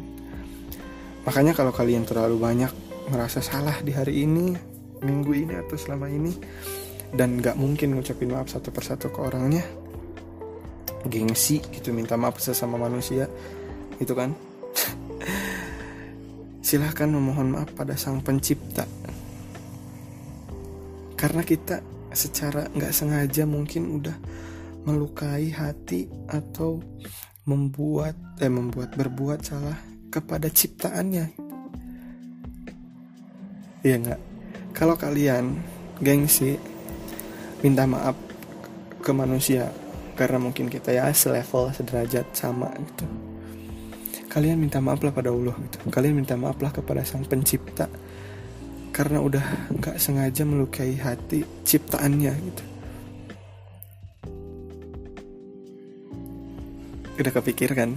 Makanya 1.25 1.58
kalau 1.58 1.74
kalian 1.74 2.05
terlalu 2.05 2.38
banyak 2.38 2.70
merasa 3.10 3.41
salah 3.41 3.82
di 3.82 3.89
hari 3.89 4.29
ini, 4.29 4.53
minggu 5.01 5.34
ini 5.34 5.53
atau 5.58 5.74
selama 5.74 6.05
ini, 6.05 6.38
dan 7.17 7.41
gak 7.41 7.58
mungkin 7.58 7.98
ngucapin 7.98 8.29
maaf 8.29 8.53
satu 8.53 8.70
persatu 8.70 9.10
ke 9.10 9.20
orangnya, 9.22 9.65
gengsi 11.10 11.65
gitu 11.74 11.89
minta 11.98 12.13
maaf 12.13 12.38
sesama 12.38 12.77
manusia, 12.77 13.25
itu 13.98 14.13
kan? 14.13 14.38
Silahkan 16.65 17.10
memohon 17.10 17.58
maaf 17.58 17.74
pada 17.74 17.98
sang 17.98 18.22
pencipta. 18.22 18.86
Karena 21.17 21.41
kita 21.41 21.82
secara 22.13 22.70
nggak 22.70 22.94
sengaja 22.94 23.44
mungkin 23.50 23.98
udah 23.98 24.15
melukai 24.86 25.50
hati 25.50 26.05
atau 26.29 26.79
membuat 27.50 28.13
eh 28.38 28.50
membuat 28.50 28.94
berbuat 28.94 29.41
salah 29.41 29.95
kepada 30.16 30.48
ciptaannya. 30.48 31.36
Iya 33.84 33.96
nggak? 34.00 34.22
Kalau 34.72 34.96
kalian 34.96 35.60
gengsi 36.00 36.56
minta 37.60 37.84
maaf 37.84 38.16
ke 39.04 39.12
manusia 39.12 39.68
karena 40.16 40.40
mungkin 40.40 40.72
kita 40.72 40.96
ya 40.96 41.12
selevel 41.12 41.76
sederajat 41.76 42.32
sama 42.32 42.72
gitu. 42.80 43.04
Kalian 44.32 44.60
minta 44.64 44.80
maaf 44.80 45.04
lah 45.04 45.12
pada 45.12 45.36
Allah 45.36 45.56
gitu. 45.68 45.84
Kalian 45.92 46.16
minta 46.16 46.40
maaf 46.40 46.64
lah 46.64 46.72
kepada 46.72 47.04
sang 47.04 47.28
pencipta 47.28 47.92
karena 48.96 49.20
udah 49.20 49.44
nggak 49.76 50.00
sengaja 50.00 50.48
melukai 50.48 50.96
hati 50.96 51.44
ciptaannya 51.68 52.32
gitu. 52.32 52.64
Udah 57.20 57.32
kepikir 57.32 57.76
kan? 57.76 57.96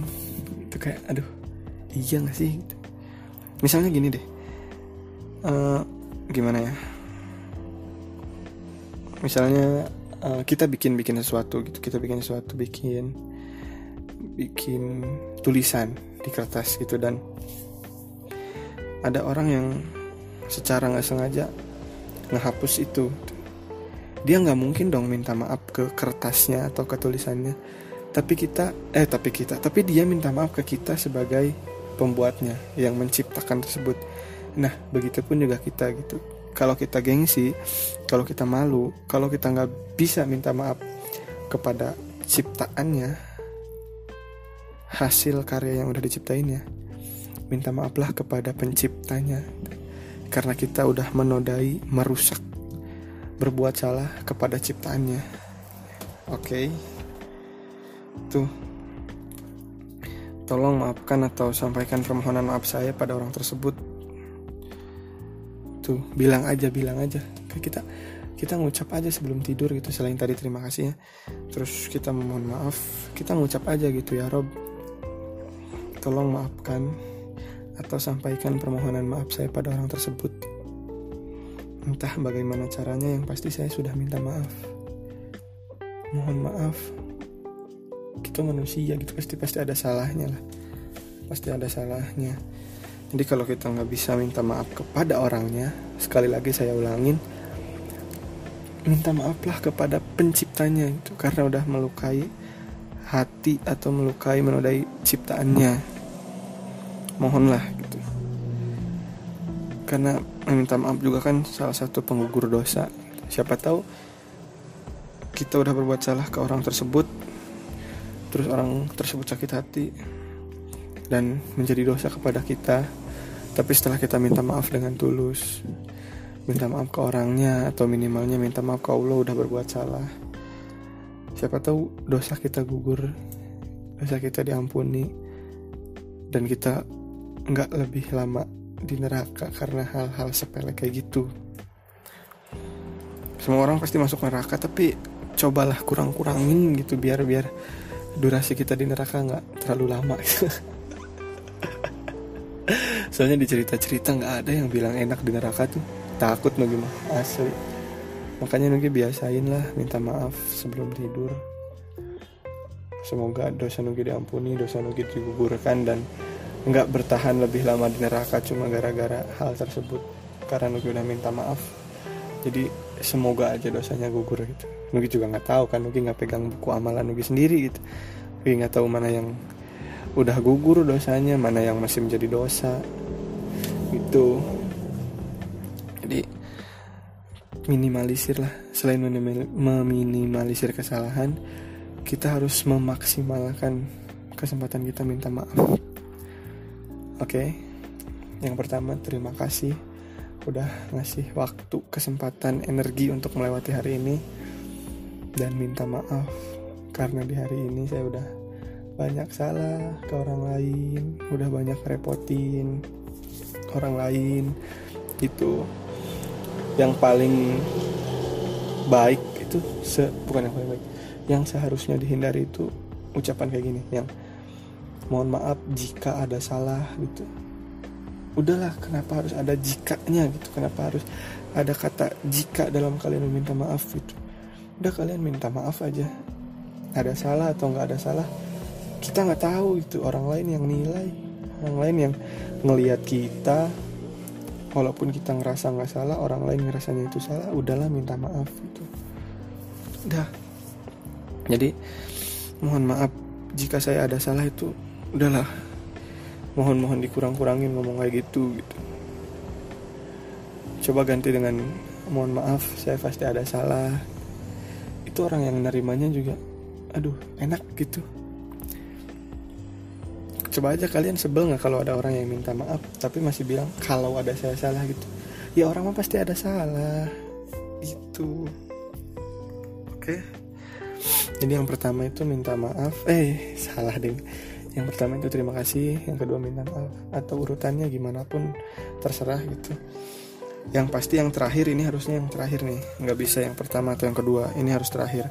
Itu 0.67 0.79
kayak 0.79 0.99
aduh 1.07 1.38
iya 1.93 2.17
gak 2.21 2.37
sih? 2.37 2.59
Misalnya 3.59 3.89
gini 3.91 4.07
deh. 4.13 4.25
Uh, 5.43 5.81
gimana 6.31 6.63
ya? 6.69 6.73
Misalnya 9.19 9.87
uh, 10.23 10.41
kita 10.47 10.67
bikin 10.67 10.95
bikin 10.95 11.19
sesuatu 11.19 11.59
gitu. 11.65 11.79
Kita 11.83 11.99
bikin 11.99 12.23
sesuatu 12.23 12.55
bikin 12.55 13.11
bikin 14.39 15.03
tulisan 15.43 15.95
di 16.23 16.29
kertas 16.31 16.79
gitu. 16.79 16.95
Dan 16.95 17.19
ada 19.03 19.23
orang 19.23 19.47
yang 19.47 19.67
secara 20.47 20.87
nggak 20.91 21.05
sengaja 21.05 21.45
ngehapus 22.31 22.73
itu. 22.83 23.11
Dia 24.23 24.39
nggak 24.39 24.59
mungkin 24.59 24.91
dong 24.91 25.07
minta 25.07 25.31
maaf 25.31 25.63
ke 25.71 25.91
kertasnya 25.95 26.71
atau 26.71 26.83
ke 26.83 26.95
tulisannya. 26.99 27.55
Tapi 28.11 28.33
kita 28.35 28.71
eh 28.95 29.07
tapi 29.07 29.31
kita. 29.31 29.59
Tapi 29.59 29.83
dia 29.83 30.03
minta 30.07 30.31
maaf 30.31 30.55
ke 30.55 30.63
kita 30.63 30.95
sebagai 30.99 31.68
pembuatnya 31.99 32.55
yang 32.79 32.95
menciptakan 32.95 33.59
tersebut. 33.59 33.99
Nah 34.55 34.71
begitupun 34.95 35.43
juga 35.43 35.59
kita 35.59 35.91
gitu. 35.91 36.23
Kalau 36.55 36.79
kita 36.79 37.03
gengsi 37.03 37.51
kalau 38.07 38.23
kita 38.23 38.47
malu 38.47 38.95
kalau 39.11 39.27
kita 39.27 39.51
nggak 39.51 39.99
bisa 39.99 40.23
minta 40.23 40.55
maaf 40.55 40.79
kepada 41.51 41.93
ciptaannya 42.23 43.19
hasil 44.89 45.43
karya 45.45 45.83
yang 45.83 45.91
udah 45.91 46.01
diciptainnya 46.01 46.65
minta 47.49 47.73
maaflah 47.73 48.13
kepada 48.15 48.55
penciptanya. 48.55 49.41
Karena 50.29 50.53
kita 50.53 50.85
udah 50.85 51.09
menodai 51.17 51.81
merusak 51.89 52.37
berbuat 53.41 53.73
salah 53.73 54.09
kepada 54.21 54.61
ciptaannya. 54.61 55.21
Oke? 56.29 56.37
Okay. 56.45 56.65
tuh 58.29 58.68
Tolong 60.49 60.81
maafkan 60.81 61.21
atau 61.29 61.53
sampaikan 61.53 62.01
permohonan 62.01 62.49
maaf 62.49 62.65
saya 62.65 62.89
pada 62.89 63.13
orang 63.13 63.29
tersebut. 63.29 63.77
Tuh, 65.85 66.01
bilang 66.17 66.49
aja, 66.49 66.73
bilang 66.73 66.97
aja. 66.97 67.21
Kita 67.53 67.85
kita 68.33 68.57
ngucap 68.57 68.89
aja 68.97 69.13
sebelum 69.13 69.45
tidur 69.45 69.69
gitu 69.77 69.93
selain 69.93 70.17
tadi 70.17 70.33
terima 70.33 70.65
kasih 70.65 70.89
ya. 70.89 70.93
Terus 71.53 71.85
kita 71.93 72.09
memohon 72.09 72.49
maaf, 72.49 72.77
kita 73.13 73.37
ngucap 73.37 73.61
aja 73.69 73.93
gitu 73.93 74.17
ya 74.17 74.25
Rob. 74.25 74.49
Tolong 76.01 76.33
maafkan 76.33 76.89
atau 77.77 78.01
sampaikan 78.01 78.57
permohonan 78.57 79.05
maaf 79.05 79.29
saya 79.29 79.53
pada 79.53 79.69
orang 79.69 79.85
tersebut. 79.85 80.33
entah 81.89 82.13
bagaimana 82.21 82.69
caranya 82.69 83.17
yang 83.17 83.25
pasti 83.25 83.49
saya 83.49 83.71
sudah 83.71 83.95
minta 83.97 84.21
maaf 84.21 84.51
mohon 86.13 86.37
maaf 86.45 86.77
kita 88.21 88.45
manusia 88.45 88.95
gitu 88.95 89.11
pasti 89.15 89.33
pasti 89.39 89.57
ada 89.59 89.73
salahnya 89.73 90.31
lah. 90.31 90.41
Pasti 91.27 91.47
ada 91.49 91.67
salahnya. 91.69 92.35
Jadi 93.09 93.23
kalau 93.25 93.43
kita 93.43 93.73
nggak 93.73 93.89
bisa 93.89 94.13
minta 94.13 94.45
maaf 94.45 94.69
kepada 94.69 95.17
orangnya 95.17 95.73
sekali 95.97 96.29
lagi 96.29 96.53
saya 96.53 96.77
ulangin 96.77 97.17
minta 98.85 99.11
maaflah 99.11 99.59
kepada 99.59 99.99
penciptanya 99.99 100.87
itu 100.87 101.11
karena 101.19 101.45
udah 101.45 101.63
melukai 101.67 102.25
hati 103.09 103.57
atau 103.65 103.89
melukai 103.89 104.39
menodai 104.39 104.85
ciptaannya. 105.03 105.73
Mohonlah 107.19 107.63
gitu. 107.81 107.99
Karena 109.89 110.21
meminta 110.45 110.77
maaf 110.77 111.01
juga 111.01 111.19
kan 111.19 111.43
salah 111.43 111.75
satu 111.75 112.05
penggugur 112.05 112.47
dosa. 112.47 112.87
Siapa 113.27 113.57
tahu 113.57 113.81
kita 115.33 115.59
udah 115.59 115.73
berbuat 115.73 116.01
salah 116.01 116.27
ke 116.29 116.37
orang 116.39 116.61
tersebut 116.61 117.05
terus 118.39 118.55
orang 118.55 118.87
tersebut 118.95 119.27
sakit 119.35 119.51
hati 119.51 119.91
dan 121.11 121.43
menjadi 121.59 121.91
dosa 121.91 122.07
kepada 122.07 122.39
kita. 122.39 122.87
Tapi 123.51 123.71
setelah 123.75 123.99
kita 123.99 124.15
minta 124.15 124.39
maaf 124.39 124.71
dengan 124.71 124.95
tulus 124.95 125.59
minta 126.47 126.71
maaf 126.71 126.87
ke 126.87 127.03
orangnya 127.03 127.67
atau 127.67 127.83
minimalnya 127.83 128.39
minta 128.39 128.63
maaf 128.63 128.79
ke 128.79 128.95
Allah 128.95 129.19
udah 129.19 129.35
berbuat 129.35 129.67
salah. 129.67 130.07
Siapa 131.35 131.59
tahu 131.59 132.07
dosa 132.07 132.39
kita 132.39 132.63
gugur 132.63 133.11
dosa 133.99 134.15
kita 134.23 134.39
diampuni 134.47 135.03
dan 136.31 136.47
kita 136.47 136.87
nggak 137.43 137.75
lebih 137.75 138.07
lama 138.15 138.47
di 138.79 138.95
neraka 138.95 139.51
karena 139.51 139.83
hal-hal 139.83 140.31
sepele 140.31 140.71
kayak 140.71 141.03
gitu. 141.03 141.27
Semua 143.35 143.67
orang 143.67 143.83
pasti 143.83 143.99
masuk 143.99 144.23
neraka 144.23 144.55
tapi 144.55 144.95
cobalah 145.35 145.83
kurang-kurangin 145.83 146.79
gitu 146.79 146.95
biar 146.95 147.27
biar 147.27 147.45
durasi 148.17 148.57
kita 148.57 148.73
di 148.73 148.89
neraka 148.89 149.21
nggak 149.21 149.43
terlalu 149.61 149.85
lama. 149.93 150.15
Soalnya 153.13 153.37
di 153.37 153.47
cerita-cerita 153.49 154.15
nggak 154.15 154.33
ada 154.45 154.51
yang 154.55 154.71
bilang 154.71 154.95
enak 154.95 155.21
di 155.21 155.31
neraka 155.35 155.67
tuh. 155.67 155.83
Takut 156.17 156.55
nugi 156.57 156.79
mah 156.79 156.93
asli. 157.19 157.51
Makanya 158.39 158.71
nugi 158.71 158.87
biasain 158.87 159.45
lah 159.45 159.65
minta 159.75 159.99
maaf 159.99 160.33
sebelum 160.55 160.89
tidur. 160.95 161.29
Semoga 163.03 163.51
dosa 163.51 163.83
nugi 163.83 164.07
diampuni 164.07 164.55
dosa 164.55 164.79
nugi 164.79 165.03
digugurkan 165.03 165.77
dan 165.83 165.99
nggak 166.63 166.87
bertahan 166.91 167.39
lebih 167.39 167.63
lama 167.63 167.87
di 167.87 167.99
neraka 168.03 168.39
cuma 168.41 168.71
gara-gara 168.71 169.23
hal 169.37 169.53
tersebut. 169.53 170.01
Karena 170.47 170.73
nugi 170.73 170.87
udah 170.89 171.03
minta 171.03 171.29
maaf. 171.29 171.59
Jadi 172.47 172.71
semoga 173.03 173.51
aja 173.51 173.67
dosanya 173.67 174.07
gugur 174.07 174.39
gitu 174.47 174.78
Nugi 174.95 175.07
juga 175.11 175.29
nggak 175.29 175.45
tahu 175.45 175.63
kan 175.69 175.79
Nugi 175.83 175.99
nggak 176.05 176.17
pegang 176.19 176.49
buku 176.49 176.69
amalan 176.73 177.05
Nugi 177.05 177.23
sendiri 177.25 177.69
gitu. 177.69 177.79
Nugi 178.41 178.53
nggak 178.63 178.73
tahu 178.73 178.85
mana 178.89 179.07
yang 179.09 179.33
udah 180.17 180.37
gugur 180.41 180.81
dosanya 180.81 181.37
mana 181.37 181.61
yang 181.61 181.77
masih 181.77 182.01
menjadi 182.01 182.27
dosa 182.27 182.73
gitu. 183.93 184.41
Jadi 186.05 186.25
minimalisir 187.69 188.41
lah. 188.41 188.53
Selain 188.73 188.97
meminimalisir 188.99 190.73
kesalahan 190.73 191.35
kita 192.07 192.39
harus 192.39 192.65
memaksimalkan 192.65 193.85
kesempatan 194.33 194.87
kita 194.87 195.05
minta 195.05 195.27
maaf. 195.29 195.53
Oke? 195.57 195.77
Okay? 197.19 197.69
yang 198.39 198.55
pertama 198.55 198.95
terima 198.95 199.35
kasih 199.35 199.75
udah 200.47 200.95
ngasih 200.95 201.35
waktu 201.35 201.77
kesempatan 201.91 202.63
energi 202.63 203.11
untuk 203.11 203.35
melewati 203.35 203.75
hari 203.75 203.99
ini 203.99 204.15
dan 205.39 205.55
minta 205.55 205.87
maaf. 205.87 206.27
Karena 206.91 207.23
di 207.23 207.31
hari 207.31 207.55
ini 207.55 207.87
saya 207.87 208.03
udah 208.03 208.27
banyak 208.99 209.29
salah 209.31 209.79
ke 210.03 210.11
orang 210.11 210.41
lain, 210.51 211.03
udah 211.31 211.47
banyak 211.47 211.79
repotin 211.87 212.83
orang 213.71 213.95
lain. 213.95 214.43
Itu 215.23 215.63
yang 216.75 216.91
paling 216.99 217.55
baik 218.91 219.21
itu 219.39 219.63
se 219.87 220.11
bukan 220.27 220.51
yang 220.51 220.55
paling 220.55 220.69
baik 220.75 220.85
yang 221.29 221.43
seharusnya 221.47 221.95
dihindari 221.95 222.43
itu 222.43 222.67
ucapan 223.13 223.47
kayak 223.53 223.65
gini 223.69 223.81
yang 223.93 224.07
mohon 225.13 225.31
maaf 225.31 225.55
jika 225.71 226.19
ada 226.19 226.43
salah 226.43 226.83
gitu. 226.99 227.23
Udahlah 228.35 228.71
kenapa 228.79 229.23
harus 229.23 229.33
ada 229.35 229.55
jikanya? 229.57 230.27
gitu. 230.31 230.47
Kenapa 230.53 230.91
harus 230.91 231.03
ada 231.55 231.73
kata 231.73 232.13
jika 232.27 232.67
dalam 232.69 232.99
kalian 232.99 233.25
meminta 233.25 233.55
maaf? 233.55 233.83
gitu 233.95 234.28
udah 234.79 234.91
kalian 234.95 235.21
minta 235.21 235.51
maaf 235.51 235.83
aja. 235.83 236.07
Ada 236.95 237.13
salah 237.13 237.53
atau 237.53 237.69
nggak 237.69 237.85
ada 237.85 237.99
salah 238.01 238.27
kita 238.99 239.23
nggak 239.23 239.41
tahu 239.41 239.79
itu 239.79 240.03
orang 240.03 240.27
lain 240.27 240.47
yang 240.59 240.65
nilai 240.67 241.07
orang 241.63 241.77
lain 241.79 241.95
yang 241.97 242.13
ngelihat 242.63 243.01
kita. 243.07 243.71
Walaupun 244.69 245.09
kita 245.09 245.33
ngerasa 245.33 245.73
nggak 245.73 245.89
salah 245.89 246.21
orang 246.21 246.45
lain 246.45 246.69
ngerasanya 246.69 247.09
itu 247.09 247.17
salah 247.17 247.49
udahlah 247.49 247.89
minta 247.89 248.13
maaf 248.13 248.45
itu 248.45 248.83
udah. 250.05 250.27
Jadi 251.49 251.73
mohon 252.61 252.85
maaf 252.85 253.09
jika 253.57 253.81
saya 253.81 254.05
ada 254.05 254.21
salah 254.21 254.45
itu 254.45 254.69
udahlah. 255.09 255.47
Mohon 256.53 256.77
mohon 256.85 256.99
dikurang-kurangin 257.01 257.73
ngomong 257.73 257.97
kayak 257.97 258.21
gitu 258.21 258.53
gitu. 258.61 258.77
Coba 260.85 261.01
ganti 261.01 261.33
dengan 261.33 261.57
mohon 262.13 262.37
maaf 262.37 262.61
saya 262.77 263.01
pasti 263.01 263.25
ada 263.25 263.41
salah 263.41 263.89
itu 265.19 265.27
orang 265.27 265.51
yang 265.51 265.59
nerimanya 265.59 266.07
juga 266.07 266.31
aduh 266.95 267.11
enak 267.43 267.59
gitu. 267.75 267.99
Coba 270.47 270.79
aja 270.79 270.87
kalian 270.87 271.19
sebel 271.19 271.51
nggak 271.51 271.59
kalau 271.59 271.83
ada 271.83 271.99
orang 271.99 272.15
yang 272.15 272.31
minta 272.31 272.55
maaf 272.55 272.79
tapi 273.03 273.19
masih 273.19 273.43
bilang 273.43 273.67
kalau 273.83 274.15
ada 274.15 274.31
saya 274.31 274.55
salah 274.55 274.79
gitu. 274.87 275.03
Ya 275.59 275.67
orang 275.67 275.91
mah 275.91 275.95
pasti 275.99 276.15
ada 276.15 276.31
salah 276.31 277.11
itu 277.83 278.47
oke. 279.91 280.15
Jadi 281.43 281.51
yang 281.51 281.67
pertama 281.67 282.07
itu 282.07 282.23
minta 282.23 282.55
maaf 282.55 283.03
eh 283.03 283.59
salah 283.59 283.99
deh. 283.99 284.15
Yang 284.71 284.95
pertama 284.95 285.19
itu 285.19 285.27
terima 285.27 285.51
kasih 285.51 285.99
yang 286.07 286.15
kedua 286.15 286.39
minta 286.39 286.63
maaf. 286.63 286.95
Atau 287.11 287.43
urutannya 287.43 287.91
gimana 287.91 288.23
pun 288.23 288.55
terserah 289.03 289.43
gitu 289.43 289.75
yang 290.69 290.85
pasti 290.85 291.17
yang 291.17 291.33
terakhir 291.33 291.65
ini 291.69 291.85
harusnya 291.85 292.21
yang 292.21 292.29
terakhir 292.29 292.61
nih. 292.61 292.81
Nggak 293.01 293.17
bisa 293.17 293.41
yang 293.41 293.57
pertama 293.57 293.97
atau 293.97 294.05
yang 294.05 294.17
kedua. 294.17 294.53
Ini 294.53 294.69
harus 294.69 294.89
terakhir. 294.93 295.25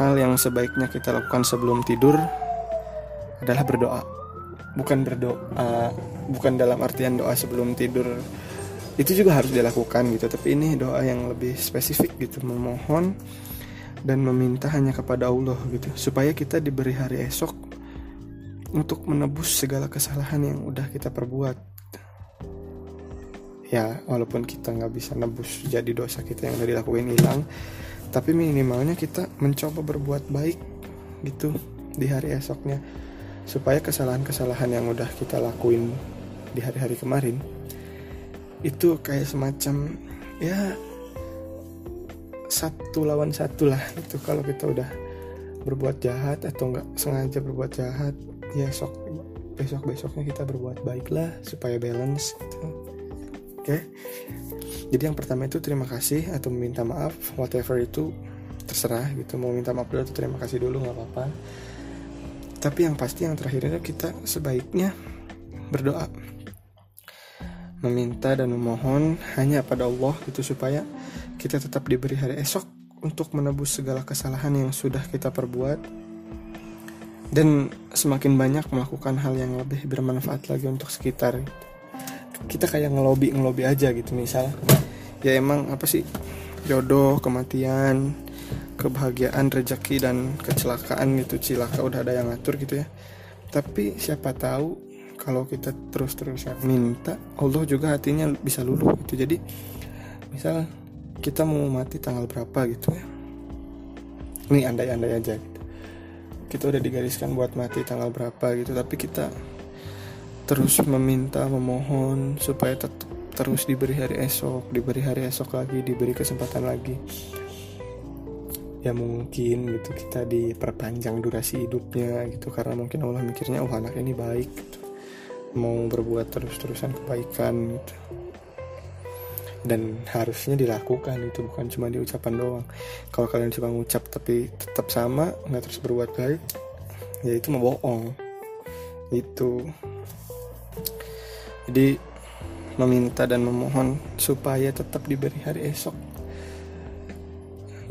Hal 0.00 0.16
yang 0.16 0.40
sebaiknya 0.40 0.88
kita 0.88 1.12
lakukan 1.12 1.44
sebelum 1.44 1.84
tidur 1.84 2.16
adalah 3.44 3.64
berdoa. 3.68 4.00
Bukan 4.72 5.04
berdoa 5.04 5.92
bukan 6.32 6.56
dalam 6.56 6.80
artian 6.80 7.20
doa 7.20 7.36
sebelum 7.36 7.76
tidur. 7.76 8.08
Itu 8.96 9.12
juga 9.12 9.36
harus 9.36 9.52
dilakukan 9.52 10.16
gitu. 10.16 10.32
Tapi 10.32 10.56
ini 10.56 10.80
doa 10.80 11.04
yang 11.04 11.28
lebih 11.28 11.52
spesifik 11.52 12.16
gitu. 12.16 12.40
Memohon 12.40 13.12
dan 14.00 14.18
meminta 14.24 14.72
hanya 14.72 14.96
kepada 14.96 15.28
Allah 15.28 15.60
gitu. 15.68 15.92
Supaya 15.92 16.32
kita 16.32 16.56
diberi 16.56 16.96
hari 16.96 17.20
esok 17.28 17.52
untuk 18.72 19.04
menebus 19.04 19.52
segala 19.52 19.92
kesalahan 19.92 20.40
yang 20.40 20.58
udah 20.64 20.88
kita 20.88 21.12
perbuat 21.12 21.71
ya 23.72 24.04
walaupun 24.04 24.44
kita 24.44 24.68
nggak 24.68 24.92
bisa 24.92 25.16
nebus 25.16 25.64
jadi 25.64 25.96
dosa 25.96 26.20
kita 26.20 26.44
yang 26.44 26.60
udah 26.60 26.68
dilakuin 26.68 27.08
hilang 27.16 27.40
tapi 28.12 28.36
minimalnya 28.36 28.92
kita 28.92 29.24
mencoba 29.40 29.80
berbuat 29.80 30.28
baik 30.28 30.60
gitu 31.24 31.56
di 31.96 32.06
hari 32.12 32.36
esoknya. 32.36 32.76
Supaya 33.48 33.80
kesalahan-kesalahan 33.82 34.70
yang 34.70 34.86
udah 34.92 35.08
kita 35.18 35.40
lakuin 35.40 35.90
di 36.52 36.60
hari-hari 36.60 36.94
kemarin 36.94 37.40
itu 38.62 38.94
kayak 39.02 39.26
semacam 39.26 39.98
ya 40.38 40.76
satu 42.46 43.02
lawan 43.02 43.34
satu 43.34 43.66
lah 43.66 43.80
itu 43.98 44.20
kalau 44.22 44.44
kita 44.44 44.70
udah 44.70 44.86
berbuat 45.66 45.98
jahat 45.98 46.46
atau 46.46 46.70
nggak 46.70 46.86
sengaja 46.94 47.42
berbuat 47.42 47.70
jahat 47.74 48.14
ya 48.54 48.70
esok 48.70 48.92
besok 49.58 49.82
besoknya 49.90 50.30
kita 50.30 50.46
berbuat 50.46 50.86
baik 50.86 51.10
lah 51.10 51.34
supaya 51.42 51.80
balance 51.82 52.38
gitu 52.38 52.81
Oke. 53.62 53.78
Okay? 53.78 53.80
Jadi 54.90 55.06
yang 55.06 55.14
pertama 55.14 55.46
itu 55.46 55.62
terima 55.62 55.86
kasih 55.86 56.34
atau 56.34 56.50
meminta 56.50 56.82
maaf, 56.82 57.14
whatever 57.38 57.78
itu 57.78 58.10
terserah 58.66 59.06
gitu. 59.14 59.38
Mau 59.38 59.54
minta 59.54 59.70
maaf 59.70 59.86
dulu 59.86 60.02
atau 60.02 60.10
terima 60.10 60.34
kasih 60.42 60.58
dulu 60.66 60.82
nggak 60.82 60.96
apa-apa. 60.98 61.24
Tapi 62.58 62.80
yang 62.90 62.98
pasti 62.98 63.22
yang 63.22 63.38
terakhir 63.38 63.70
itu 63.70 63.94
kita 63.94 64.10
sebaiknya 64.26 64.90
berdoa, 65.70 66.10
meminta 67.86 68.34
dan 68.34 68.50
memohon 68.50 69.14
hanya 69.38 69.62
pada 69.62 69.86
Allah 69.86 70.18
gitu 70.26 70.42
supaya 70.42 70.82
kita 71.38 71.62
tetap 71.62 71.86
diberi 71.86 72.18
hari 72.18 72.42
esok 72.42 72.66
untuk 73.06 73.30
menebus 73.38 73.78
segala 73.78 74.02
kesalahan 74.02 74.58
yang 74.58 74.70
sudah 74.74 75.06
kita 75.06 75.30
perbuat 75.30 75.78
dan 77.30 77.70
semakin 77.94 78.34
banyak 78.34 78.66
melakukan 78.74 79.22
hal 79.22 79.38
yang 79.38 79.54
lebih 79.54 79.86
bermanfaat 79.86 80.50
lagi 80.50 80.66
untuk 80.66 80.90
sekitar. 80.90 81.38
Gitu 81.38 81.71
kita 82.46 82.66
kayak 82.68 82.90
ngelobi 82.90 83.34
ngelobi 83.34 83.62
aja 83.66 83.90
gitu 83.94 84.14
misal. 84.14 84.50
Ya 85.22 85.38
emang 85.38 85.70
apa 85.70 85.86
sih? 85.86 86.02
Jodoh 86.66 87.18
kematian 87.18 88.14
kebahagiaan 88.78 89.50
rezeki 89.50 89.96
dan 90.02 90.34
kecelakaan 90.38 91.18
gitu. 91.22 91.38
Cilaka 91.38 91.82
udah 91.82 92.02
ada 92.02 92.12
yang 92.18 92.30
ngatur 92.30 92.58
gitu 92.58 92.82
ya. 92.82 92.86
Tapi 93.52 94.00
siapa 94.00 94.34
tahu 94.34 94.92
kalau 95.20 95.46
kita 95.46 95.70
terus-terusan 95.94 96.58
minta 96.66 97.14
Allah 97.38 97.62
juga 97.62 97.94
hatinya 97.94 98.26
bisa 98.42 98.66
luluh 98.66 98.98
gitu. 99.06 99.22
Jadi 99.22 99.36
misal 100.34 100.66
kita 101.22 101.46
mau 101.46 101.70
mati 101.70 102.02
tanggal 102.02 102.26
berapa 102.26 102.66
gitu 102.66 102.90
ya. 102.90 103.04
Ini 104.50 104.66
andai-andai 104.74 105.12
aja 105.14 105.38
gitu. 105.38 105.60
Kita 106.50 106.68
udah 106.68 106.80
digariskan 106.82 107.32
buat 107.32 107.54
mati 107.54 107.86
tanggal 107.86 108.10
berapa 108.10 108.46
gitu 108.58 108.74
tapi 108.74 108.98
kita 108.98 109.30
terus 110.52 110.84
meminta 110.84 111.48
memohon 111.48 112.36
supaya 112.36 112.76
tetap 112.76 113.08
terus 113.32 113.64
diberi 113.64 113.96
hari 113.96 114.20
esok 114.20 114.68
diberi 114.68 115.00
hari 115.00 115.24
esok 115.24 115.56
lagi 115.56 115.80
diberi 115.80 116.12
kesempatan 116.12 116.68
lagi. 116.68 116.92
Ya 118.84 118.92
mungkin 118.92 119.72
gitu 119.72 119.96
kita 119.96 120.28
diperpanjang 120.28 121.24
durasi 121.24 121.64
hidupnya 121.64 122.28
gitu 122.36 122.52
karena 122.52 122.76
mungkin 122.76 123.00
Allah 123.00 123.24
mikirnya 123.24 123.64
oh 123.64 123.72
anak 123.72 123.96
ini 123.96 124.12
baik 124.12 124.52
gitu. 124.52 124.78
mau 125.56 125.88
berbuat 125.88 126.28
terus-terusan 126.28 127.00
kebaikan 127.00 127.72
gitu. 127.72 127.94
Dan 129.64 130.04
harusnya 130.12 130.52
dilakukan 130.52 131.32
itu 131.32 131.48
bukan 131.48 131.72
cuma 131.72 131.88
di 131.88 131.96
ucapan 131.96 132.34
doang. 132.36 132.66
Kalau 133.08 133.24
kalian 133.24 133.56
cuma 133.56 133.72
ngucap 133.72 134.04
tapi 134.12 134.52
tetap 134.52 134.92
sama 134.92 135.32
nggak 135.48 135.64
terus 135.64 135.80
berbuat 135.80 136.12
baik 136.12 136.40
ya 137.24 137.40
itu 137.40 137.48
mau 137.48 137.72
bohong. 137.72 138.12
Itu 139.16 139.64
jadi 141.68 142.00
meminta 142.80 143.28
dan 143.28 143.44
memohon 143.44 144.00
supaya 144.16 144.72
tetap 144.72 145.04
diberi 145.04 145.38
hari 145.44 145.68
esok. 145.68 145.94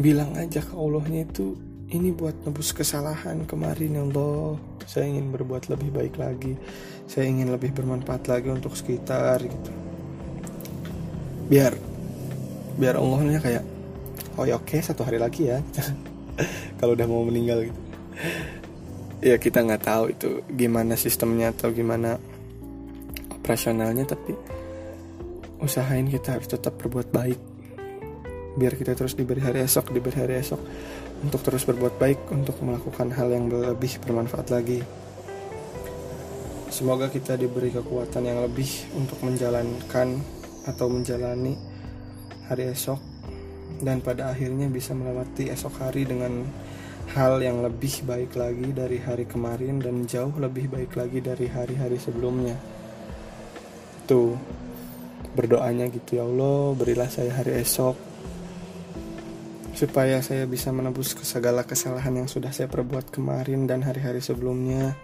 Bilang 0.02 0.34
aja 0.34 0.64
ke 0.66 0.74
Allahnya 0.74 1.28
itu 1.28 1.54
ini 1.92 2.16
buat 2.16 2.34
nebus 2.48 2.72
kesalahan 2.72 3.44
kemarin 3.46 4.00
ya 4.00 4.04
Allah. 4.08 4.58
Saya 4.88 5.12
ingin 5.12 5.30
berbuat 5.30 5.70
lebih 5.70 5.92
baik 5.92 6.16
lagi. 6.18 6.56
Saya 7.06 7.28
ingin 7.28 7.52
lebih 7.52 7.76
bermanfaat 7.76 8.32
lagi 8.32 8.50
untuk 8.50 8.74
sekitar 8.74 9.44
gitu. 9.44 9.72
Biar 11.52 11.76
biar 12.80 12.96
Allahnya 12.96 13.44
kayak 13.44 13.64
oh 14.40 14.48
ya 14.48 14.56
oke 14.58 14.80
satu 14.80 15.04
hari 15.04 15.20
lagi 15.20 15.52
ya. 15.52 15.60
Kalau 16.80 16.96
udah 16.96 17.06
mau 17.06 17.28
meninggal 17.28 17.70
gitu. 17.70 17.82
Ya 19.22 19.38
kita 19.38 19.62
nggak 19.62 19.84
tahu 19.86 20.04
itu 20.16 20.42
gimana 20.50 20.98
sistemnya 20.98 21.54
atau 21.54 21.70
gimana 21.70 22.18
operasionalnya 23.42 24.06
tapi 24.06 24.38
usahain 25.58 26.06
kita 26.06 26.38
harus 26.38 26.46
tetap 26.46 26.78
berbuat 26.78 27.10
baik. 27.10 27.40
Biar 28.54 28.78
kita 28.78 28.94
terus 28.94 29.18
diberi 29.18 29.42
hari 29.42 29.66
esok 29.66 29.90
diberi 29.90 30.18
hari 30.22 30.38
esok. 30.38 30.62
Untuk 31.22 31.42
terus 31.46 31.66
berbuat 31.66 32.02
baik 32.02 32.34
untuk 32.34 32.58
melakukan 32.66 33.14
hal 33.14 33.30
yang 33.34 33.50
lebih 33.50 33.98
bermanfaat 34.02 34.54
lagi. 34.54 34.82
Semoga 36.74 37.14
kita 37.14 37.38
diberi 37.38 37.70
kekuatan 37.70 38.26
yang 38.26 38.42
lebih 38.42 38.90
untuk 38.98 39.22
menjalankan 39.22 40.18
atau 40.66 40.88
menjalani 40.90 41.58
hari 42.50 42.74
esok. 42.74 42.98
Dan 43.82 44.02
pada 44.02 44.34
akhirnya 44.34 44.70
bisa 44.70 44.94
melewati 44.94 45.50
esok 45.50 45.82
hari 45.82 46.06
dengan 46.06 46.46
hal 47.14 47.42
yang 47.42 47.62
lebih 47.62 48.06
baik 48.06 48.34
lagi 48.38 48.70
dari 48.74 48.98
hari 49.02 49.26
kemarin 49.26 49.82
dan 49.82 50.06
jauh 50.10 50.34
lebih 50.38 50.70
baik 50.74 50.98
lagi 50.98 51.22
dari 51.22 51.46
hari-hari 51.50 52.02
sebelumnya. 52.02 52.81
Tuh 54.12 54.36
berdoanya 55.32 55.88
gitu 55.88 56.20
ya 56.20 56.28
Allah, 56.28 56.76
berilah 56.76 57.08
saya 57.08 57.32
hari 57.32 57.64
esok 57.64 57.96
supaya 59.72 60.20
saya 60.20 60.44
bisa 60.44 60.68
menebus 60.76 61.16
segala 61.24 61.64
kesalahan 61.64 62.20
yang 62.20 62.28
sudah 62.28 62.52
saya 62.52 62.68
perbuat 62.68 63.08
kemarin 63.08 63.72
dan 63.72 63.80
hari-hari 63.80 64.20
sebelumnya. 64.20 65.00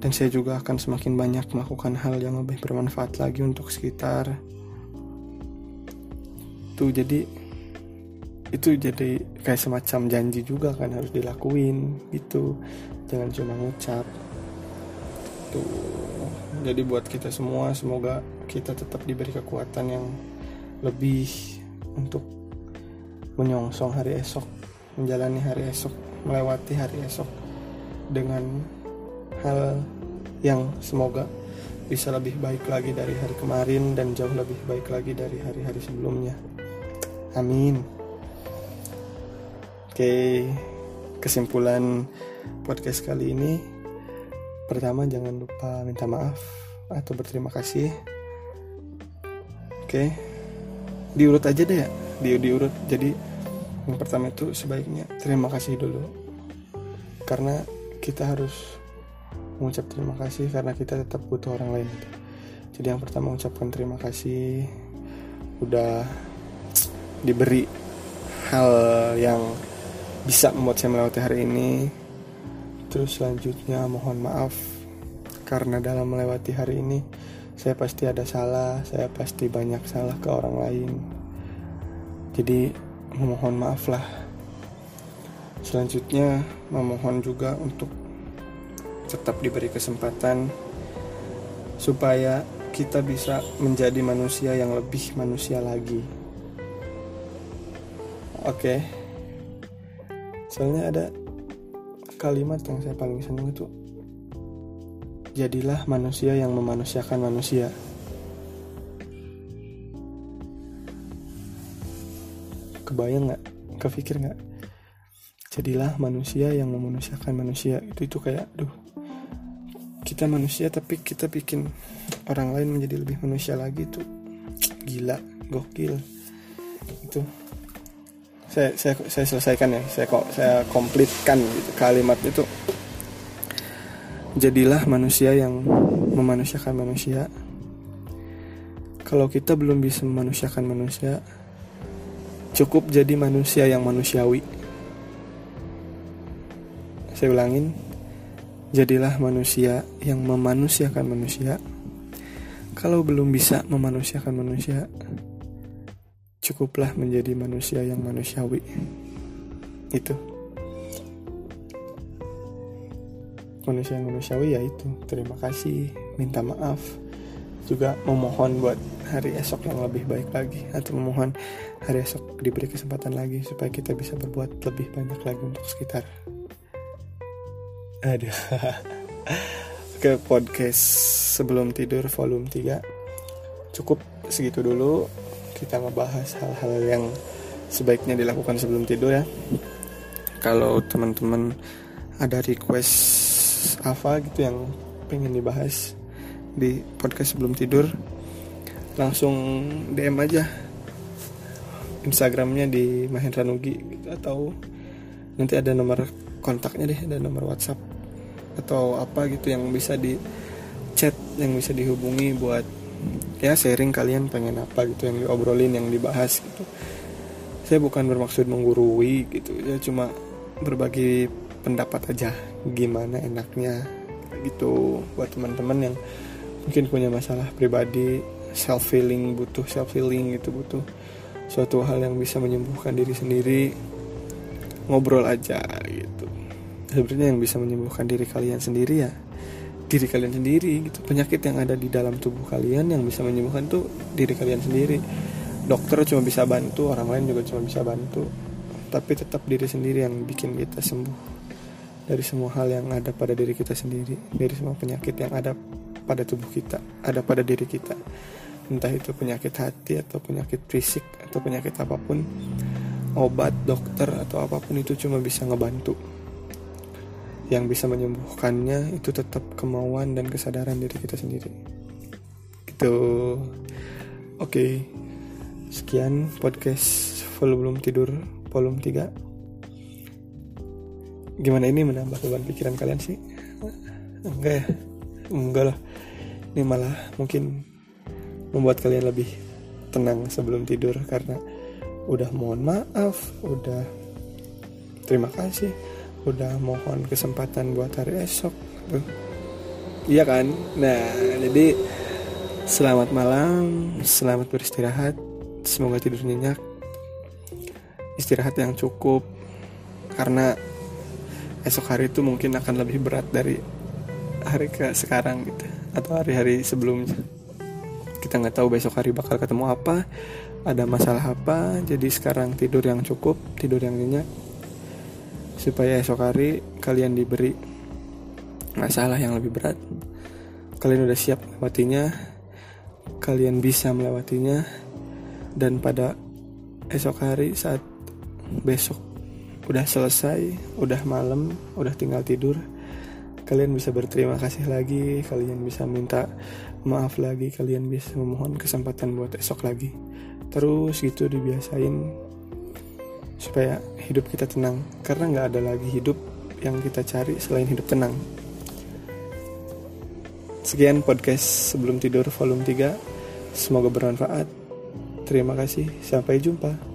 Dan 0.00 0.16
saya 0.16 0.32
juga 0.32 0.56
akan 0.64 0.80
semakin 0.80 1.12
banyak 1.12 1.44
melakukan 1.52 1.92
hal 2.00 2.16
yang 2.16 2.40
lebih 2.40 2.56
bermanfaat 2.56 3.20
lagi 3.20 3.44
untuk 3.44 3.68
sekitar. 3.68 4.32
Tuh 6.72 6.88
jadi 6.88 7.28
itu 8.48 8.80
jadi 8.80 9.20
kayak 9.44 9.60
semacam 9.60 10.00
janji 10.08 10.40
juga 10.40 10.72
kan 10.72 10.96
harus 10.96 11.12
dilakuin 11.12 12.00
gitu. 12.16 12.56
Jangan 13.12 13.28
cuma 13.28 13.52
ngucap. 13.60 14.08
Tuh 15.52 16.07
jadi 16.62 16.82
buat 16.82 17.06
kita 17.06 17.30
semua 17.30 17.70
semoga 17.74 18.20
kita 18.50 18.74
tetap 18.74 19.02
diberi 19.06 19.30
kekuatan 19.30 19.86
yang 19.88 20.06
lebih 20.82 21.28
untuk 21.94 22.22
menyongsong 23.38 23.94
hari 23.94 24.18
esok 24.18 24.46
menjalani 24.98 25.38
hari 25.38 25.70
esok 25.70 25.94
melewati 26.26 26.74
hari 26.74 26.98
esok 27.06 27.26
dengan 28.10 28.42
hal 29.42 29.78
yang 30.42 30.70
semoga 30.82 31.26
bisa 31.88 32.12
lebih 32.12 32.36
baik 32.42 32.68
lagi 32.68 32.92
dari 32.92 33.14
hari 33.16 33.34
kemarin 33.40 33.96
dan 33.96 34.12
jauh 34.12 34.30
lebih 34.34 34.58
baik 34.68 34.86
lagi 34.92 35.16
dari 35.16 35.40
hari-hari 35.40 35.80
sebelumnya. 35.80 36.36
Amin. 37.32 37.80
Oke, 39.88 40.44
kesimpulan 41.18 42.04
podcast 42.68 43.02
kali 43.08 43.32
ini 43.32 43.77
pertama 44.68 45.08
jangan 45.08 45.34
lupa 45.34 45.82
minta 45.82 46.04
maaf 46.04 46.38
atau 46.92 47.12
berterima 47.16 47.48
kasih. 47.48 47.88
Oke. 49.88 50.12
Diurut 51.16 51.42
aja 51.42 51.64
deh 51.64 51.78
ya. 51.82 51.88
Di 52.20 52.36
diurut. 52.36 52.70
Jadi 52.86 53.10
yang 53.88 53.96
pertama 53.96 54.28
itu 54.28 54.52
sebaiknya 54.52 55.08
terima 55.16 55.48
kasih 55.48 55.80
dulu. 55.80 56.04
Karena 57.24 57.56
kita 58.04 58.28
harus 58.36 58.78
mengucap 59.58 59.90
terima 59.90 60.14
kasih 60.14 60.46
karena 60.54 60.72
kita 60.72 61.02
tetap 61.02 61.18
butuh 61.26 61.58
orang 61.58 61.82
lain 61.82 61.90
jadi 62.78 62.94
yang 62.94 63.02
pertama 63.02 63.34
mengucapkan 63.34 63.68
terima 63.74 63.98
kasih 63.98 64.70
udah 65.58 66.06
diberi 67.26 67.66
hal 68.54 68.70
yang 69.18 69.42
bisa 70.22 70.54
membuat 70.54 70.78
saya 70.78 70.94
melewati 70.94 71.18
hari 71.18 71.42
ini 71.42 71.90
terus 72.88 73.20
selanjutnya 73.20 73.84
mohon 73.88 74.20
maaf 74.24 74.52
karena 75.44 75.80
dalam 75.80 76.08
melewati 76.08 76.52
hari 76.52 76.80
ini 76.80 77.00
saya 77.56 77.76
pasti 77.76 78.08
ada 78.08 78.24
salah 78.24 78.84
saya 78.84 79.08
pasti 79.12 79.48
banyak 79.48 79.80
salah 79.84 80.16
ke 80.20 80.28
orang 80.28 80.56
lain 80.56 80.90
jadi 82.36 82.72
memohon 83.16 83.56
maaf 83.56 83.88
lah 83.88 84.04
selanjutnya 85.60 86.44
memohon 86.72 87.20
juga 87.20 87.56
untuk 87.60 87.88
tetap 89.08 89.40
diberi 89.40 89.72
kesempatan 89.72 90.48
supaya 91.80 92.44
kita 92.74 93.00
bisa 93.00 93.40
menjadi 93.58 93.98
manusia 94.04 94.52
yang 94.54 94.76
lebih 94.76 95.16
manusia 95.16 95.58
lagi. 95.58 96.04
Oke. 98.44 98.78
Okay. 98.78 98.78
Soalnya 100.52 100.82
ada 100.92 101.04
kalimat 102.18 102.58
yang 102.66 102.82
saya 102.82 102.98
paling 102.98 103.22
senang 103.22 103.48
itu 103.48 103.64
jadilah 105.38 105.86
manusia 105.86 106.34
yang 106.34 106.50
memanusiakan 106.50 107.30
manusia. 107.30 107.70
Kebayang 112.82 113.30
nggak? 113.30 113.42
Kepikir 113.78 114.18
nggak? 114.18 114.38
Jadilah 115.54 115.94
manusia 116.02 116.50
yang 116.50 116.74
memanusiakan 116.74 117.38
manusia. 117.38 117.78
Itu 117.86 118.10
itu 118.10 118.18
kayak, 118.18 118.50
duh, 118.58 118.72
kita 120.02 120.26
manusia 120.26 120.66
tapi 120.72 120.98
kita 121.04 121.30
bikin 121.30 121.70
orang 122.26 122.56
lain 122.56 122.74
menjadi 122.74 122.96
lebih 122.98 123.22
manusia 123.22 123.54
lagi 123.54 123.84
tuh 123.86 124.00
gila 124.88 125.20
gokil 125.52 126.00
itu 127.04 127.20
saya 128.48 128.74
saya 128.74 128.94
saya 129.06 129.26
selesaikan 129.28 129.76
ya. 129.76 129.82
Saya 129.86 130.06
kok 130.08 130.24
saya 130.34 130.64
komplitkan 130.72 131.38
gitu. 131.40 131.70
Kalimat 131.76 132.18
itu 132.24 132.42
jadilah 134.36 134.82
manusia 134.88 135.32
yang 135.36 135.62
memanusiakan 136.12 136.74
manusia. 136.74 137.30
Kalau 139.06 139.30
kita 139.30 139.56
belum 139.56 139.80
bisa 139.80 140.04
memanusiakan 140.04 140.64
manusia 140.68 141.24
cukup 142.52 142.90
jadi 142.90 143.14
manusia 143.14 143.64
yang 143.70 143.86
manusiawi. 143.86 144.42
Saya 147.14 147.34
ulangin 147.34 147.74
Jadilah 148.68 149.16
manusia 149.16 149.80
yang 150.04 150.20
memanusiakan 150.28 151.08
manusia. 151.08 151.56
Kalau 152.76 153.00
belum 153.00 153.32
bisa 153.32 153.64
memanusiakan 153.64 154.44
manusia, 154.44 154.84
cukuplah 156.48 156.96
menjadi 156.96 157.36
manusia 157.36 157.84
yang 157.84 158.00
manusiawi. 158.00 158.64
Itu. 159.92 160.16
Manusia 163.68 164.00
yang 164.00 164.08
manusiawi 164.08 164.56
ya 164.56 164.60
itu. 164.64 164.88
Terima 165.04 165.36
kasih, 165.36 165.92
minta 166.16 166.40
maaf, 166.40 166.80
juga 167.68 168.00
memohon 168.08 168.64
buat 168.64 168.80
hari 169.12 169.36
esok 169.36 169.68
yang 169.68 169.84
lebih 169.84 170.08
baik 170.08 170.32
lagi. 170.32 170.64
Atau 170.72 170.96
memohon 170.96 171.36
hari 171.84 172.00
esok 172.00 172.40
diberi 172.40 172.64
kesempatan 172.64 173.12
lagi 173.12 173.44
supaya 173.44 173.68
kita 173.68 173.92
bisa 173.92 174.16
berbuat 174.16 174.64
lebih 174.64 174.88
banyak 174.96 175.20
lagi 175.20 175.42
untuk 175.44 175.64
sekitar. 175.68 176.08
Ada 178.00 178.32
ke 180.02 180.16
podcast 180.24 180.80
sebelum 181.36 181.74
tidur 181.74 182.06
volume 182.06 182.46
3 182.46 182.78
cukup 183.74 183.98
segitu 184.30 184.62
dulu 184.62 185.10
kita 185.58 185.82
ngebahas 185.82 186.28
hal-hal 186.38 186.74
yang 186.86 187.04
sebaiknya 187.68 188.14
dilakukan 188.14 188.56
sebelum 188.56 188.86
tidur 188.86 189.12
ya. 189.12 189.24
Kalau 190.38 190.78
teman-teman 190.86 191.52
ada 192.22 192.38
request 192.40 192.94
apa 193.82 194.22
gitu 194.22 194.46
yang 194.46 194.56
pengen 195.10 195.34
dibahas 195.34 195.98
di 196.54 196.82
podcast 196.98 197.34
sebelum 197.34 197.54
tidur 197.58 197.90
langsung 198.94 199.66
DM 199.94 200.18
aja. 200.22 200.46
Instagramnya 201.98 202.70
di 202.70 203.10
Mahendra 203.10 203.42
Nugi 203.42 203.74
gitu, 203.74 204.08
atau 204.08 204.54
nanti 205.36 205.58
ada 205.58 205.74
nomor 205.74 206.06
kontaknya 206.40 206.88
deh 206.88 207.00
ada 207.04 207.18
nomor 207.20 207.52
WhatsApp 207.52 207.76
atau 208.56 208.96
apa 208.96 209.26
gitu 209.28 209.52
yang 209.52 209.68
bisa 209.74 209.98
di 209.98 210.16
chat 210.94 211.12
yang 211.36 211.54
bisa 211.58 211.74
dihubungi 211.74 212.32
buat 212.38 212.64
ya 213.38 213.54
sharing 213.54 213.94
kalian 213.94 214.26
pengen 214.26 214.58
apa 214.58 214.86
gitu 214.90 215.08
yang 215.08 215.24
diobrolin 215.24 215.72
yang 215.74 215.86
dibahas 215.88 216.42
gitu. 216.42 216.62
Saya 217.68 217.78
bukan 217.84 218.08
bermaksud 218.08 218.48
menggurui 218.48 219.28
gitu 219.28 219.52
ya 219.62 219.76
cuma 219.78 220.08
berbagi 220.64 221.28
pendapat 221.62 222.16
aja 222.16 222.30
gimana 222.64 223.20
enaknya 223.20 223.86
gitu 224.42 225.02
buat 225.14 225.30
teman-teman 225.30 225.90
yang 225.90 225.94
mungkin 226.64 226.84
punya 226.88 227.08
masalah 227.12 227.46
pribadi 227.54 228.22
self 228.56 228.88
feeling 228.90 229.36
butuh 229.36 229.66
self 229.68 229.92
feeling 229.92 230.34
gitu 230.38 230.50
butuh 230.50 230.82
suatu 231.48 231.80
hal 231.84 232.00
yang 232.02 232.16
bisa 232.16 232.40
menyembuhkan 232.40 232.92
diri 232.92 233.14
sendiri 233.16 233.62
ngobrol 234.88 235.24
aja 235.28 235.60
gitu. 235.84 236.26
Sebenarnya 236.88 237.36
yang 237.36 237.40
bisa 237.40 237.60
menyembuhkan 237.60 238.08
diri 238.08 238.24
kalian 238.24 238.60
sendiri 238.60 239.04
ya 239.04 239.12
diri 239.88 240.06
kalian 240.06 240.32
sendiri 240.36 240.72
gitu. 240.84 241.00
Penyakit 241.00 241.40
yang 241.40 241.56
ada 241.64 241.72
di 241.72 241.88
dalam 241.88 242.20
tubuh 242.20 242.44
kalian 242.44 242.92
yang 242.92 243.02
bisa 243.02 243.24
menyembuhkan 243.24 243.66
tuh 243.66 243.88
diri 244.12 244.36
kalian 244.36 244.60
sendiri. 244.60 245.00
Dokter 245.64 246.04
cuma 246.04 246.20
bisa 246.20 246.44
bantu 246.44 246.92
orang 246.92 247.08
lain 247.08 247.24
juga 247.32 247.42
cuma 247.48 247.64
bisa 247.64 247.80
bantu. 247.80 248.28
Tapi 248.88 249.12
tetap 249.16 249.44
diri 249.48 249.64
sendiri 249.64 250.04
yang 250.04 250.28
bikin 250.28 250.54
kita 250.54 250.84
sembuh. 250.84 251.40
Dari 252.08 252.24
semua 252.24 252.48
hal 252.56 252.72
yang 252.72 252.88
ada 252.88 253.12
pada 253.12 253.36
diri 253.36 253.52
kita 253.52 253.76
sendiri, 253.76 254.16
dari 254.32 254.54
semua 254.56 254.72
penyakit 254.72 255.12
yang 255.12 255.28
ada 255.28 255.52
pada 256.08 256.24
tubuh 256.24 256.48
kita, 256.48 256.80
ada 257.04 257.20
pada 257.20 257.44
diri 257.44 257.68
kita. 257.68 257.92
Entah 258.72 258.88
itu 258.88 259.12
penyakit 259.12 259.52
hati 259.60 260.00
atau 260.00 260.16
penyakit 260.16 260.64
fisik 260.72 261.04
atau 261.20 261.40
penyakit 261.44 261.76
apa 261.76 262.00
pun, 262.00 262.24
obat, 263.12 263.52
dokter 263.68 264.08
atau 264.24 264.40
apa 264.40 264.56
pun 264.56 264.80
itu 264.80 264.96
cuma 264.96 265.20
bisa 265.20 265.44
ngebantu. 265.44 266.17
Yang 267.48 267.64
bisa 267.72 267.84
menyembuhkannya 267.88 268.92
itu 268.96 269.08
tetap 269.12 269.42
kemauan 269.56 270.12
dan 270.12 270.28
kesadaran 270.28 270.76
diri 270.76 270.96
kita 271.00 271.16
sendiri. 271.16 271.48
Gitu. 272.68 272.94
Oke. 274.38 274.48
Okay. 274.48 274.72
Sekian 275.68 276.32
podcast 276.40 277.20
volume 277.36 277.76
tidur 277.78 278.08
volume 278.48 278.80
3 278.80 279.28
gimana 281.38 281.70
ini 281.70 281.86
menambah 281.86 282.18
beban 282.18 282.42
pikiran 282.42 282.74
kalian 282.74 282.98
sih 282.98 283.14
enggak 284.26 284.58
ya 284.58 284.64
enggak 285.30 285.64
lah 285.70 285.76
ini 286.58 286.62
malah 286.66 286.94
mungkin 287.14 287.62
membuat 288.50 288.82
kalian 288.82 289.06
lebih 289.06 289.30
tenang 289.94 290.26
sebelum 290.26 290.66
tidur 290.66 290.98
karena 291.06 291.38
udah 292.10 292.34
mohon 292.34 292.66
maaf 292.66 293.30
udah 293.46 293.86
terima 295.06 295.30
kasih 295.30 295.70
udah 296.28 296.60
mohon 296.60 297.08
kesempatan 297.08 297.72
buat 297.72 297.92
hari 297.96 298.20
esok 298.20 298.52
tuh. 298.92 299.04
Iya 300.08 300.24
kan? 300.28 300.48
Nah 300.76 301.00
jadi 301.40 301.76
selamat 302.68 303.08
malam 303.12 303.96
selamat 304.04 304.48
beristirahat. 304.52 305.16
Semoga 305.64 306.00
tidur 306.00 306.20
nyenyak. 306.24 306.60
Istirahat 308.20 308.56
yang 308.60 308.76
cukup 308.76 309.24
karena 310.16 310.56
esok 311.64 311.92
hari 311.92 312.08
itu 312.12 312.20
mungkin 312.24 312.56
akan 312.56 312.80
lebih 312.80 313.00
berat 313.00 313.28
dari 313.28 313.60
hari 314.44 314.72
ke 314.72 314.92
sekarang 314.96 315.44
gitu 315.44 315.64
atau 315.96 316.12
hari-hari 316.20 316.60
sebelumnya. 316.64 317.16
Kita 318.18 318.36
nggak 318.42 318.58
tahu 318.58 318.68
besok 318.74 318.98
hari 318.98 319.14
bakal 319.14 319.38
ketemu 319.38 319.70
apa 319.70 320.04
ada 320.66 320.84
masalah 320.84 321.32
apa. 321.32 321.80
Jadi 321.86 322.08
sekarang 322.10 322.52
tidur 322.52 322.84
yang 322.84 323.00
cukup 323.00 323.38
tidur 323.56 323.80
yang 323.80 323.96
nyenyak 323.96 324.47
supaya 325.58 325.98
esok 325.98 326.20
hari 326.22 326.62
kalian 326.78 327.18
diberi 327.18 327.52
masalah 328.78 329.18
yang 329.18 329.34
lebih 329.34 329.50
berat 329.50 329.76
kalian 330.78 331.10
udah 331.10 331.18
siap 331.18 331.42
melewatinya 331.42 332.14
kalian 333.18 333.58
bisa 333.58 333.90
melewatinya 333.90 334.62
dan 335.58 335.82
pada 335.82 336.14
esok 336.88 337.20
hari 337.20 337.52
saat 337.58 337.82
besok 338.64 339.08
udah 339.68 339.84
selesai, 339.84 340.56
udah 340.80 341.04
malam, 341.04 341.52
udah 341.76 341.92
tinggal 341.92 342.24
tidur, 342.24 342.56
kalian 343.44 343.76
bisa 343.76 343.92
berterima 343.92 344.40
kasih 344.40 344.64
lagi, 344.64 345.20
kalian 345.28 345.60
bisa 345.60 345.84
minta 345.84 346.24
maaf 346.88 347.20
lagi, 347.20 347.52
kalian 347.52 347.92
bisa 347.92 348.16
memohon 348.16 348.56
kesempatan 348.56 349.12
buat 349.12 349.36
esok 349.36 349.68
lagi. 349.68 349.92
Terus 350.48 351.04
gitu 351.04 351.28
dibiasain 351.28 352.27
supaya 353.38 353.78
hidup 354.04 354.26
kita 354.28 354.44
tenang, 354.50 354.82
karena 355.06 355.30
nggak 355.30 355.46
ada 355.54 355.60
lagi 355.74 355.88
hidup 355.88 356.18
yang 356.58 356.82
kita 356.82 357.06
cari 357.06 357.38
selain 357.38 357.70
hidup 357.70 357.86
tenang. 357.86 358.12
Sekian 360.66 361.00
podcast 361.00 361.72
sebelum 361.72 361.96
tidur 361.96 362.28
volume 362.28 362.60
3. 362.60 362.92
Semoga 363.56 363.88
bermanfaat. 363.88 364.44
Terima 365.24 365.56
kasih. 365.56 365.88
Sampai 366.04 366.42
jumpa. 366.44 366.87